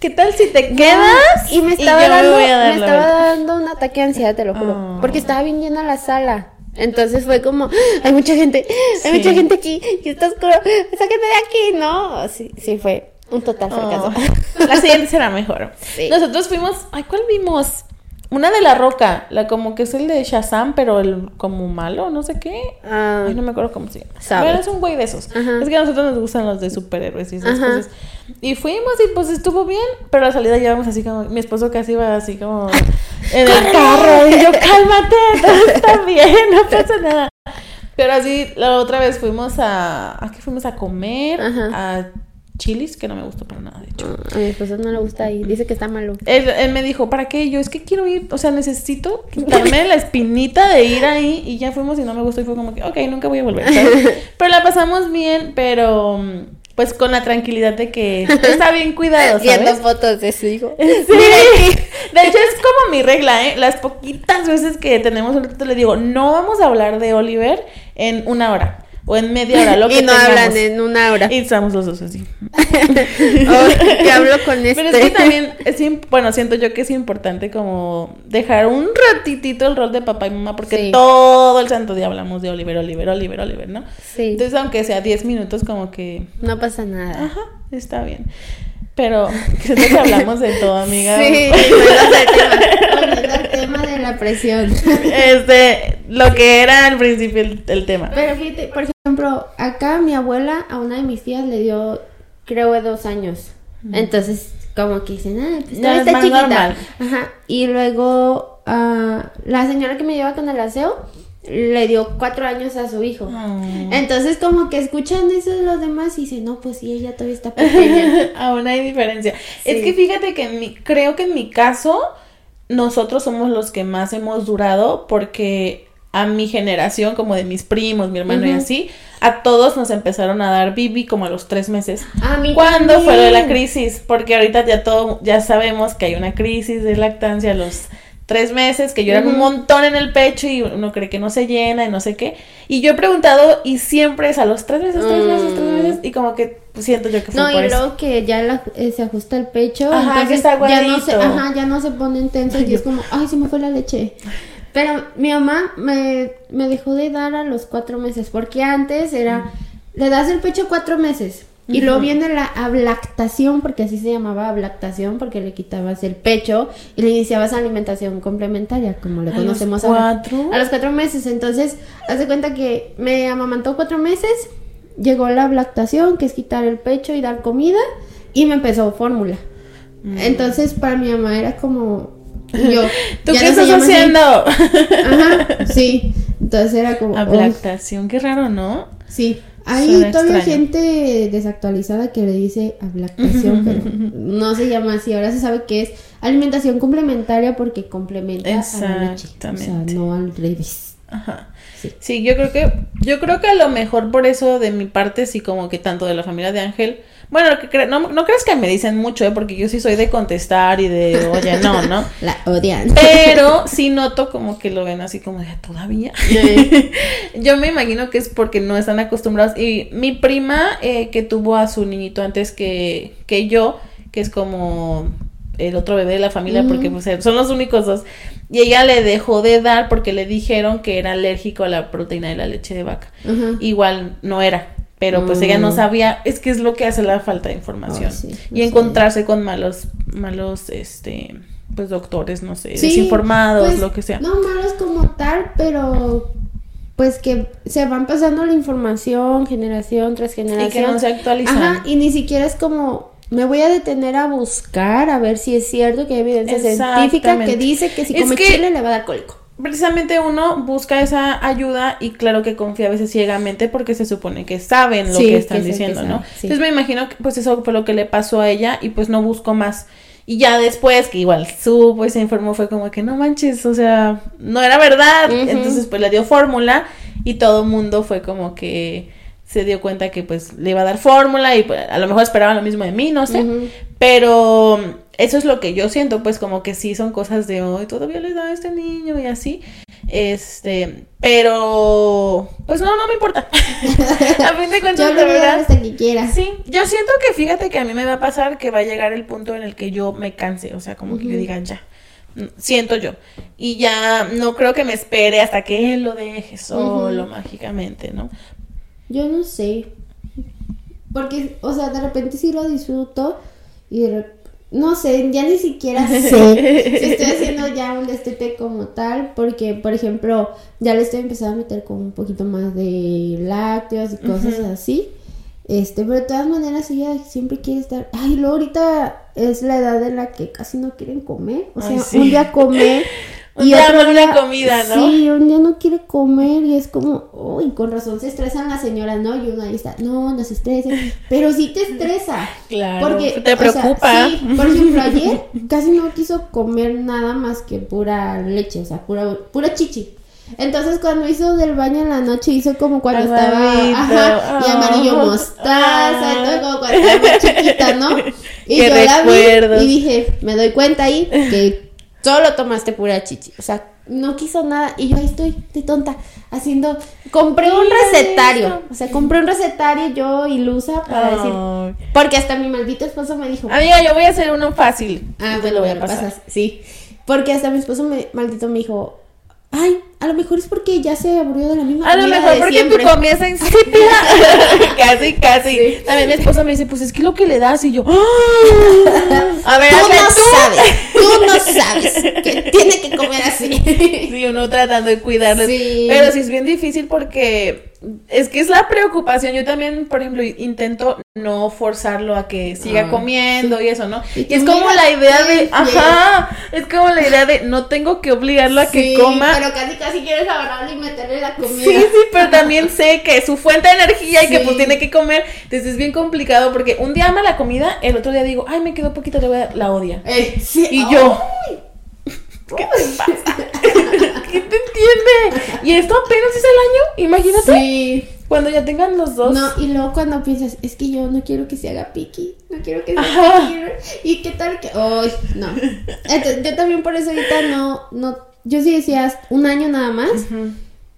[0.01, 1.51] ¿Qué tal si te quedas?
[1.51, 5.01] y me estaba, dando, me estaba dando un ataque de ansiedad, te lo juro, Oh.
[5.01, 6.55] porque estaba bien llena la sala.
[6.75, 7.69] Entonces fue como,
[8.03, 8.67] hay mucha gente,
[9.05, 9.19] hay Sí.
[9.19, 13.71] mucha gente aquí, y está oscuro, sáquenme de aquí, no, sí, sí fue un total
[13.71, 14.13] fracaso.
[14.17, 15.73] Oh, La siguiente será mejor.
[15.95, 16.09] Sí.
[16.09, 17.85] Nosotros fuimos, ay, ¿cuál vimos?
[18.33, 22.09] Una de la roca, la como que es el de Shazam, pero el como malo,
[22.09, 22.63] no sé qué.
[22.83, 24.13] Ah, Ay, no me acuerdo cómo se llama.
[24.21, 24.47] Sabe.
[24.47, 25.29] Pero es un güey de esos.
[25.37, 25.59] Ajá.
[25.61, 27.67] Es que a nosotros nos gustan los de superhéroes y esas Ajá.
[27.67, 27.91] cosas.
[28.41, 31.71] Y fuimos y pues estuvo bien, pero a la salida llevamos así como, mi esposo
[31.71, 32.71] casi iba así como
[33.35, 34.27] en el carro.
[34.27, 37.29] Y yo, cálmate, todo está bien, no pasa nada.
[37.97, 41.39] Pero así, la otra vez fuimos a, ¿a qué fuimos a comer?
[41.39, 41.99] Ajá.
[41.99, 42.07] A
[42.63, 44.07] Chilis, que no me gustó para nada, de hecho.
[44.07, 46.13] a mi esposo no le gusta ir, dice que está malo.
[46.27, 47.51] Él, él me dijo, ¿para qué?
[47.51, 51.59] Yo es que quiero ir, o sea, necesito quitarme la espinita de ir ahí y
[51.59, 53.65] ya fuimos y no me gustó y fue como que, ok, nunca voy a volver.
[53.65, 54.11] ¿sabes?
[54.39, 56.43] Pero la pasamos bien, pero mm,
[56.77, 60.77] pues con la tranquilidad de que está bien cuidado, Viendo fotos de su hijo.
[60.79, 60.87] Sí.
[62.13, 63.57] De hecho es como mi regla, ¿eh?
[63.57, 67.67] Las poquitas veces que tenemos un ratito le digo, no vamos a hablar de Oliver
[67.97, 70.29] en una hora o en media hora, lo que y no tengamos.
[70.29, 71.29] hablan en una hora.
[71.33, 72.25] Y estamos los dos así.
[73.49, 73.69] Oh,
[74.03, 74.83] ¿Qué hablo con este?
[74.83, 75.77] Pero es que también, es,
[76.11, 80.31] bueno, siento yo que es importante como dejar un ratitito el rol de papá y
[80.31, 80.91] mamá, porque Sí.
[80.93, 83.85] todo el santo día hablamos de Oliver, Oliver, Oliver, Oliver, ¿no?
[84.15, 87.27] Sí, Entonces, aunque sea 10 minutos, como que, no pasa nada.
[87.27, 87.41] ajá,
[87.71, 88.27] está bien.
[88.95, 89.29] Pero
[89.63, 91.17] siento que hablamos de todo, amiga.
[91.19, 91.51] Sí,
[93.33, 94.73] al tema, de la presión.
[95.05, 98.11] Este, lo que era al principio el, el tema.
[98.15, 98.92] Pero fíjate, por ejemplo,
[99.59, 102.01] acá mi abuela a una de mis tías le dio,
[102.45, 103.53] creo, dos años.
[103.93, 106.41] Entonces, como que dicen, ah, pues es está chiquita.
[106.43, 106.77] normal.
[107.01, 107.33] Ajá.
[107.47, 111.07] Y luego, ah, la señora que me lleva con el aseo
[111.49, 113.27] le dio cuatro años a su hijo.
[113.29, 113.93] Mm.
[113.93, 117.35] Entonces, como que escuchan eso de los demás y dicen, no, pues sí, ella todavía
[117.35, 118.31] está pequeña.
[118.37, 119.35] Aún hay diferencia.
[119.65, 122.01] Es que fíjate que en mi, creo que en mi caso,
[122.69, 128.11] nosotros somos los que más hemos durado porque a mi generación, como de mis primos,
[128.11, 128.91] mi hermano y así,
[129.21, 132.05] a todos nos empezaron a dar bibi como a los tres meses.
[132.23, 134.03] A mí ¿Cuándo fue de la crisis?
[134.07, 137.85] Porque ahorita ya todo, ya sabemos que hay una crisis de lactancia a los
[138.27, 141.47] tres meses, que lloran un montón en el pecho y uno cree que no se
[141.47, 142.37] llena y no sé qué.
[142.69, 145.83] Y yo he preguntado y siempre es a los tres meses, tres meses, tres Mm.
[145.83, 147.77] meses y como que siento yo que fue No, por y eso.
[147.79, 151.01] luego que ya la- eh, se ajusta el pecho, Ajá, entonces que está ya no
[151.01, 153.69] se, ajá, ya no se pone intenso y es como, ay, se me fue la
[153.71, 154.15] leche.
[154.73, 159.51] Pero mi mamá me, me dejó de dar a los cuatro meses, porque antes era,
[159.95, 161.47] le das el pecho cuatro meses.
[161.69, 166.69] Y luego viene la ablactación, porque así se llamaba ablactación, porque le quitabas el pecho
[166.97, 170.21] y le iniciabas alimentación complementaria, como le ¿A los conocemos ahora.
[170.23, 170.51] cuatro?
[170.53, 171.27] A los cuatro meses.
[171.27, 171.77] Entonces,
[172.09, 174.51] haz de cuenta que me amamantó cuatro meses,
[175.01, 177.79] llegó la ablactación, que es quitar el pecho y dar comida,
[178.35, 179.37] y me empezó fórmula.
[180.03, 180.19] Mm.
[180.19, 182.22] Entonces, para mi mamá era como.
[182.55, 182.83] Y Yo,
[183.25, 184.19] ¿Tú qué estás haciendo?
[184.19, 186.15] Ajá, sí.
[186.41, 187.17] Entonces era como.
[187.17, 188.89] Ablactación, qué raro, ¿no?
[189.09, 189.41] Sí.
[189.65, 190.59] Hay Suena todavía extraño.
[190.59, 193.81] gente desactualizada que le dice ablactación, pero
[194.13, 195.13] no se llama así.
[195.13, 195.91] Ahora se sabe que es
[196.21, 198.77] alimentación complementaria porque complementa a la leche.
[198.77, 199.95] O sea, Exactamente.
[199.95, 200.97] no al revés.
[201.09, 201.49] Ajá.
[201.81, 201.93] Sí.
[202.01, 202.73] Sí, yo creo que,
[203.03, 206.07] yo creo que a lo mejor por eso de mi parte, sí como que tanto
[206.07, 207.01] de la familia de Ángel,
[207.33, 209.31] bueno, lo que no, no crees que me dicen mucho, ¿eh?
[209.31, 212.05] porque yo sí soy de contestar y de, oye, no, ¿no?
[212.21, 212.95] La odian.
[212.95, 216.13] Pero sí noto como que lo ven así como de todavía.
[217.35, 219.57] Yo me imagino que es porque no están acostumbrados.
[219.57, 223.81] Y mi prima eh, que tuvo a su niñito antes que, que yo,
[224.11, 225.09] que es como
[225.57, 228.03] el otro bebé de la familia, porque pues, son los únicos dos.
[228.51, 232.29] Y ella le dejó de dar porque le dijeron que era alérgico a la proteína
[232.29, 233.11] de la leche de vaca.
[233.59, 234.75] Igual no era.
[235.03, 235.75] Pero pues ella no Mm.
[235.75, 238.07] sabía, es que es lo que hace la falta de información.
[238.07, 238.65] Oh, sí, no y sabía.
[238.67, 241.35] encontrarse con malos, malos, este,
[241.75, 244.21] pues doctores, no sé, Sí, desinformados, pues, lo que sea.
[244.21, 246.31] No malos como tal, pero
[246.95, 250.69] pues que se van pasando la información generación tras generación.
[250.69, 251.57] Y que no se actualizan.
[251.61, 255.57] Ajá, y ni siquiera es como me voy a detener a buscar a ver si
[255.57, 258.81] es cierto que hay evidencia científica que dice que si Es come que- chile le
[258.83, 259.37] va a dar cólico.
[259.61, 264.45] Precisamente uno busca esa ayuda y claro que confía a veces ciegamente porque se supone
[264.45, 266.23] que saben lo Sí, que están que diciendo, sabe, ¿no?
[266.39, 266.47] sí.
[266.47, 269.09] Entonces me imagino que pues eso fue lo que le pasó a ella y pues
[269.09, 269.87] no buscó más.
[270.25, 273.75] Y ya después que igual supo y se informó fue como que no manches, o
[273.75, 275.31] sea, no era verdad.
[275.31, 276.85] Entonces pues le dio fórmula
[277.25, 279.11] y todo el mundo fue como que
[279.47, 282.23] se dio cuenta que pues le iba a dar fórmula y pues, a lo mejor
[282.23, 283.45] esperaban lo mismo de mí, no sé.
[283.99, 287.87] Pero eso es lo que yo siento, pues como que sí son cosas de hoy,
[287.87, 289.61] todavía le da a este niño y así.
[290.09, 293.49] Este, pero pues no, no me importa.
[293.53, 295.61] a fin de cuentas, Yo verdad.
[295.61, 296.31] hasta que quiera.
[296.31, 298.83] Sí, yo siento que fíjate que a mí me va a pasar que va a
[298.85, 301.59] llegar el punto en el que yo me canse, o sea, como que yo diga
[301.61, 301.81] ya.
[302.35, 303.13] Mm, Siento yo.
[303.59, 308.31] Y ya no creo que me espere hasta que él lo deje solo mágicamente, ¿no?
[309.09, 309.87] Yo no sé.
[311.13, 313.39] Porque, o sea, de repente sí lo disfruto
[313.91, 314.42] y de rep-
[314.73, 316.21] no sé, ya ni siquiera sé
[316.99, 320.51] si estoy haciendo ya un destete como tal, porque, por ejemplo,
[320.81, 325.09] ya le estoy empezando a meter con un poquito más de lácteos y cosas así.
[325.69, 328.09] Este, pero de todas maneras ella siempre quiere estar.
[328.13, 331.67] Ay, luego ahorita es la edad en la que casi no quieren comer.
[331.75, 332.19] O sea, Ay, sí.
[332.19, 333.05] un día comer.
[333.55, 334.95] Un y otro día- comida, ¿no?
[335.11, 338.81] Sí, un día no quiere comer y es como, uy, con razón se estresan las
[338.81, 339.37] señoras, ¿no?
[339.37, 342.49] Y uno ahí está, no, no se estresen, pero sí te estresa.
[342.69, 344.29] Claro, Porque te o sea, preocupa.
[344.31, 349.03] sí, por ejemplo, ayer casi no quiso comer nada más que pura leche, o sea,
[349.07, 350.15] pura, pura chichi.
[350.59, 355.19] Entonces cuando hizo del baño en la noche hizo como cuando estaba, ajá, y amarillo
[355.21, 355.25] Ah.
[355.25, 358.17] mostaza, y todo como cuando estaba chiquita, ¿no?
[358.67, 361.92] Y yo la vi y dije, me doy cuenta ahí que
[362.23, 366.17] solo tomaste pura chichi, o sea, no quiso nada y yo ahí estoy de tonta
[366.51, 366.97] haciendo,
[367.31, 371.53] compré un recetario, o sea, compré un recetario yo ilusa para decir,
[372.13, 375.35] porque hasta mi maldito esposo me dijo, Amiga, yo voy a hacer uno fácil.
[375.41, 376.19] Ah, bueno, lo voy a pasar.
[376.25, 376.41] pasas.
[376.49, 376.83] Sí.
[377.27, 379.21] Porque hasta mi esposo me, maldito me dijo,
[379.71, 382.59] ay, a lo mejor es porque ya se aburrió de la misma A lo mejor
[382.59, 382.99] porque siempre".
[383.05, 384.11] tu comida está insípida.
[384.99, 385.97] casi, casi.
[386.05, 388.05] También mi esposa me dice, pues es que lo que le das y yo.
[389.65, 390.43] A ver, Tú no tú.
[390.51, 393.81] sabes, tú no sabes que tiene que comer así.
[394.31, 395.67] Sí, uno tratando de cuidarles.
[395.67, 396.07] Sí.
[396.09, 397.93] Pero sí es bien difícil porque
[398.29, 399.55] es que es la preocupación.
[399.55, 404.23] Yo también, por ejemplo, intento no forzarlo a que siga Ah, comiendo y eso, ¿no?
[404.35, 408.33] Y es como la idea de, ajá, es como la idea de no tengo que
[408.33, 409.53] obligarlo a que coma.
[409.55, 411.85] Pero casi casi quieres agarrarle y meterle la comida.
[411.85, 414.99] Sí, sí, pero también sé que es su fuente de energía y que pues tiene
[414.99, 415.45] que comer.
[415.65, 418.81] Entonces es bien complicado porque un día ama la comida, el otro día digo, ay,
[418.81, 420.23] me quedó poquito, le voy a la odia.
[420.27, 420.87] Eh, sí.
[420.91, 421.32] Y yo,
[422.25, 423.71] ¿qué te pasa?
[424.51, 425.63] ¿Quién te entiende?
[425.83, 427.73] Y esto apenas es el año, imagínate.
[427.73, 428.29] Sí.
[428.49, 429.55] Cuando ya tengan los dos.
[429.55, 432.83] No, y luego cuando piensas, es que yo no quiero que se haga piqui, no
[432.83, 434.29] quiero que se haga piqui.
[434.29, 434.91] ¿Y qué tal que.?
[434.95, 435.33] ¡Ay!
[435.55, 435.69] no.
[436.25, 438.37] Entonces, yo también por eso ahorita no, no.
[438.65, 440.33] Yo sí decía un año nada más.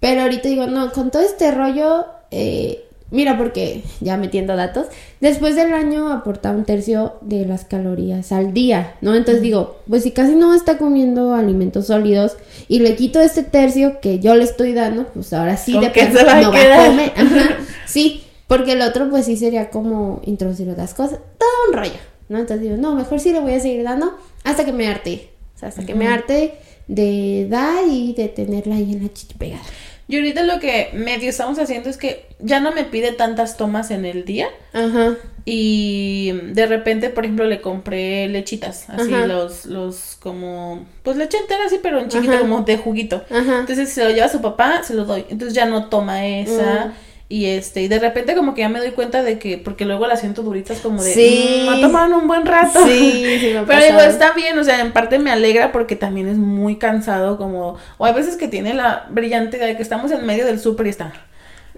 [0.00, 2.06] Pero ahorita digo, no, con todo este rollo.
[2.30, 4.86] Eh, Mira, porque ya metiendo datos,
[5.20, 9.14] después del año aporta un tercio de las calorías al día, ¿no?
[9.14, 12.36] Entonces digo, pues si casi no está comiendo alimentos sólidos
[12.66, 16.24] y le quito este tercio que yo le estoy dando, pues ahora sí de se
[16.24, 17.12] va no va a comer.
[17.86, 22.38] Sí, porque el otro pues sí sería como introducir otras cosas, todo un rollo, ¿no?
[22.38, 25.58] Entonces digo, no, mejor sí le voy a seguir dando hasta que me arte, o
[25.58, 26.54] sea, hasta que me arte
[26.88, 29.62] de dar y de tenerla ahí en la chicha pegada.
[30.06, 33.90] Y ahorita lo que medio estamos haciendo es que ya no me pide tantas tomas
[33.90, 34.48] en el día.
[34.72, 35.16] Ajá.
[35.46, 41.66] Y de repente, por ejemplo, le compré lechitas, así los, los como, pues leche entera
[41.66, 43.24] así, pero en chiquito, como de juguito.
[43.30, 43.60] Ajá.
[43.60, 45.26] Entonces, si se lo lleva a su papá, se lo doy.
[45.28, 46.86] Entonces ya no toma esa.
[46.86, 46.92] Mm.
[47.28, 50.06] Y este, y de repente como que ya me doy cuenta de que, porque luego
[50.06, 51.66] la siento duritas como de, sí.
[51.68, 52.84] Mm, tomaron un buen rato.
[52.84, 56.36] Sí, sí Pero digo, está bien, o sea, en parte me alegra porque también es
[56.36, 60.44] muy cansado como, o hay veces que tiene la brillante de que estamos en medio
[60.44, 61.12] del súper y está.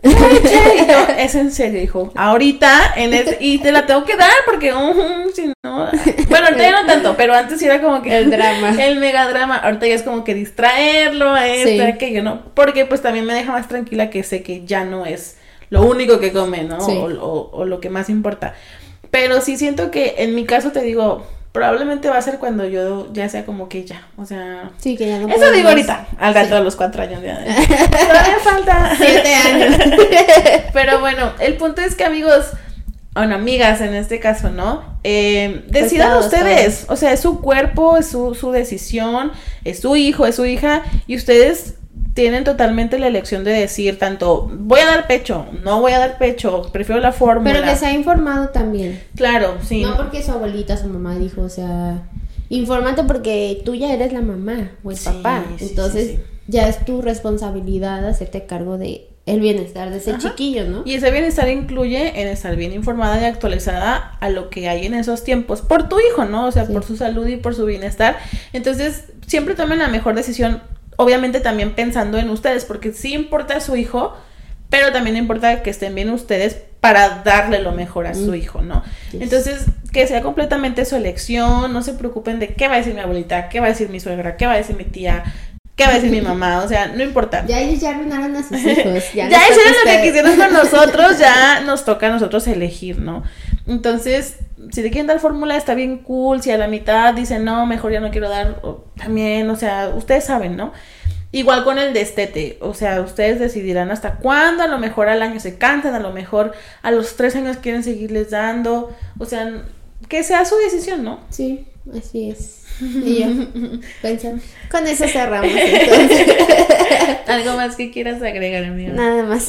[1.19, 2.13] es en serio, hijo.
[2.15, 4.73] Ahorita, en y te la tengo que dar porque,
[5.35, 5.91] si no.
[6.29, 8.17] Bueno, ahorita ya no tanto, pero antes era como que.
[8.17, 8.77] El drama.
[8.83, 9.57] El mega drama.
[9.57, 12.43] Ahorita ya es como que distraerlo a esto, que aquello, ¿no?
[12.55, 15.39] Porque pues también me deja más tranquila que sé que ya no es
[15.71, 16.79] lo único que come, ¿no?
[16.79, 18.55] O, o, lo que más importa.
[19.11, 21.27] Pero sí siento que en mi caso te digo,
[21.57, 24.73] probablemente va a ser cuando yo ya sea como que ya, o sea...
[24.77, 27.23] Sí, que ya no Eso digo ahorita, al rato de los cuatro años.
[27.23, 27.39] Ya,
[27.89, 28.93] todavía falta...
[28.95, 29.75] Siete años.
[30.75, 32.51] Pero bueno, el punto es que amigos,
[33.15, 34.99] bueno, amigas en este caso, ¿no?
[35.03, 39.33] Eh, decidan ustedes, o sea, es su cuerpo, es su, su decisión,
[39.65, 41.77] es su hijo, es su hija, y ustedes
[42.17, 46.17] tienen totalmente la elección de decir tanto voy a dar pecho, no voy a dar
[46.17, 47.53] pecho, prefiero la fórmula.
[47.53, 49.03] Pero que se ha informado también.
[49.15, 49.83] Claro, sí.
[49.83, 52.05] No porque su abuelita, su mamá dijo, o sea,
[52.49, 55.45] infórmate porque tú ya eres la mamá o el papá.
[55.61, 60.83] Entonces, ya es tu responsabilidad hacerte cargo de el bienestar de ese chiquillo, ¿no?
[60.87, 64.95] Y ese bienestar incluye en estar bien informada y actualizada a lo que hay en
[64.95, 66.47] esos tiempos por tu hijo, ¿no?
[66.47, 68.17] O sea, por su salud y por su bienestar.
[68.55, 70.63] Entonces, siempre tomen la mejor decisión
[70.97, 74.17] obviamente también pensando en ustedes, porque sí importa a su hijo,
[74.71, 78.83] pero también importa que estén bien ustedes para darle lo mejor a su hijo, ¿no?
[79.13, 83.01] Entonces, que sea completamente su elección, no se preocupen de qué va a decir mi
[83.01, 85.25] abuelita, qué va a decir mi suegra, qué va a decir mi tía,
[85.77, 86.65] ¿Qué va a decir mi mamá?
[86.65, 87.45] O sea, no importa.
[87.47, 89.13] Ya ellos ya arruinaron a sus hijos.
[89.15, 93.23] Ya, ya hicieron lo que quisieron con nosotros, ya nos toca a nosotros elegir, ¿no?
[93.67, 94.39] Entonces,
[94.71, 96.43] si te quieren dar fórmula, está bien cool.
[96.43, 98.61] Si a la mitad dicen, no, mejor ya no quiero dar,
[98.97, 100.73] también, o sea, ustedes saben, ¿no?
[101.33, 105.41] Igual con el destete, o sea, ustedes decidirán hasta cuándo, a lo mejor al año
[105.41, 106.53] se cansan, a lo mejor
[106.83, 109.65] a los tres años quieren seguirles dando, o sea,
[110.09, 111.21] que sea su decisión, ¿no?
[111.31, 111.67] Sí,
[111.97, 112.63] así es.
[112.81, 113.29] Y yo
[114.03, 115.51] pensando, con eso cerramos
[117.27, 118.93] ¿Algo más que quieras agregar, amigo?
[118.95, 119.49] Nada más.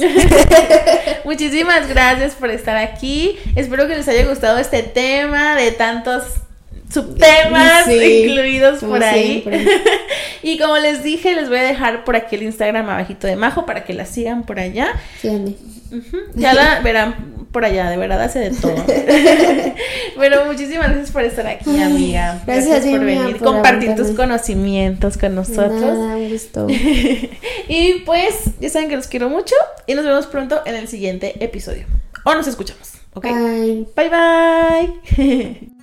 [1.26, 3.38] Muchísimas gracias por estar aquí.
[3.56, 6.24] Espero que les haya gustado este tema de tantos
[6.92, 9.44] subtemas incluidos por ahí.
[10.42, 13.66] y como les dije, les voy a dejar por aquí el Instagram abajito de Majo
[13.66, 14.94] para que la sigan por allá.
[16.36, 18.76] Ya la verán por allá, de verdad hace de todo.
[20.16, 22.40] Pero muchísimas gracias por estar aquí, amiga.
[22.46, 25.98] Gracias, por venir, compartir tus conocimientos con nosotros.
[25.98, 26.68] Nada, gusto.
[27.68, 29.56] y pues, ya saben que los quiero mucho
[29.88, 31.88] y nos vemos pronto en el siguiente episodio.
[32.26, 33.24] O nos escuchamos, ¿ok?
[33.24, 33.88] Bye.
[33.96, 34.10] Bye
[35.18, 35.77] bye.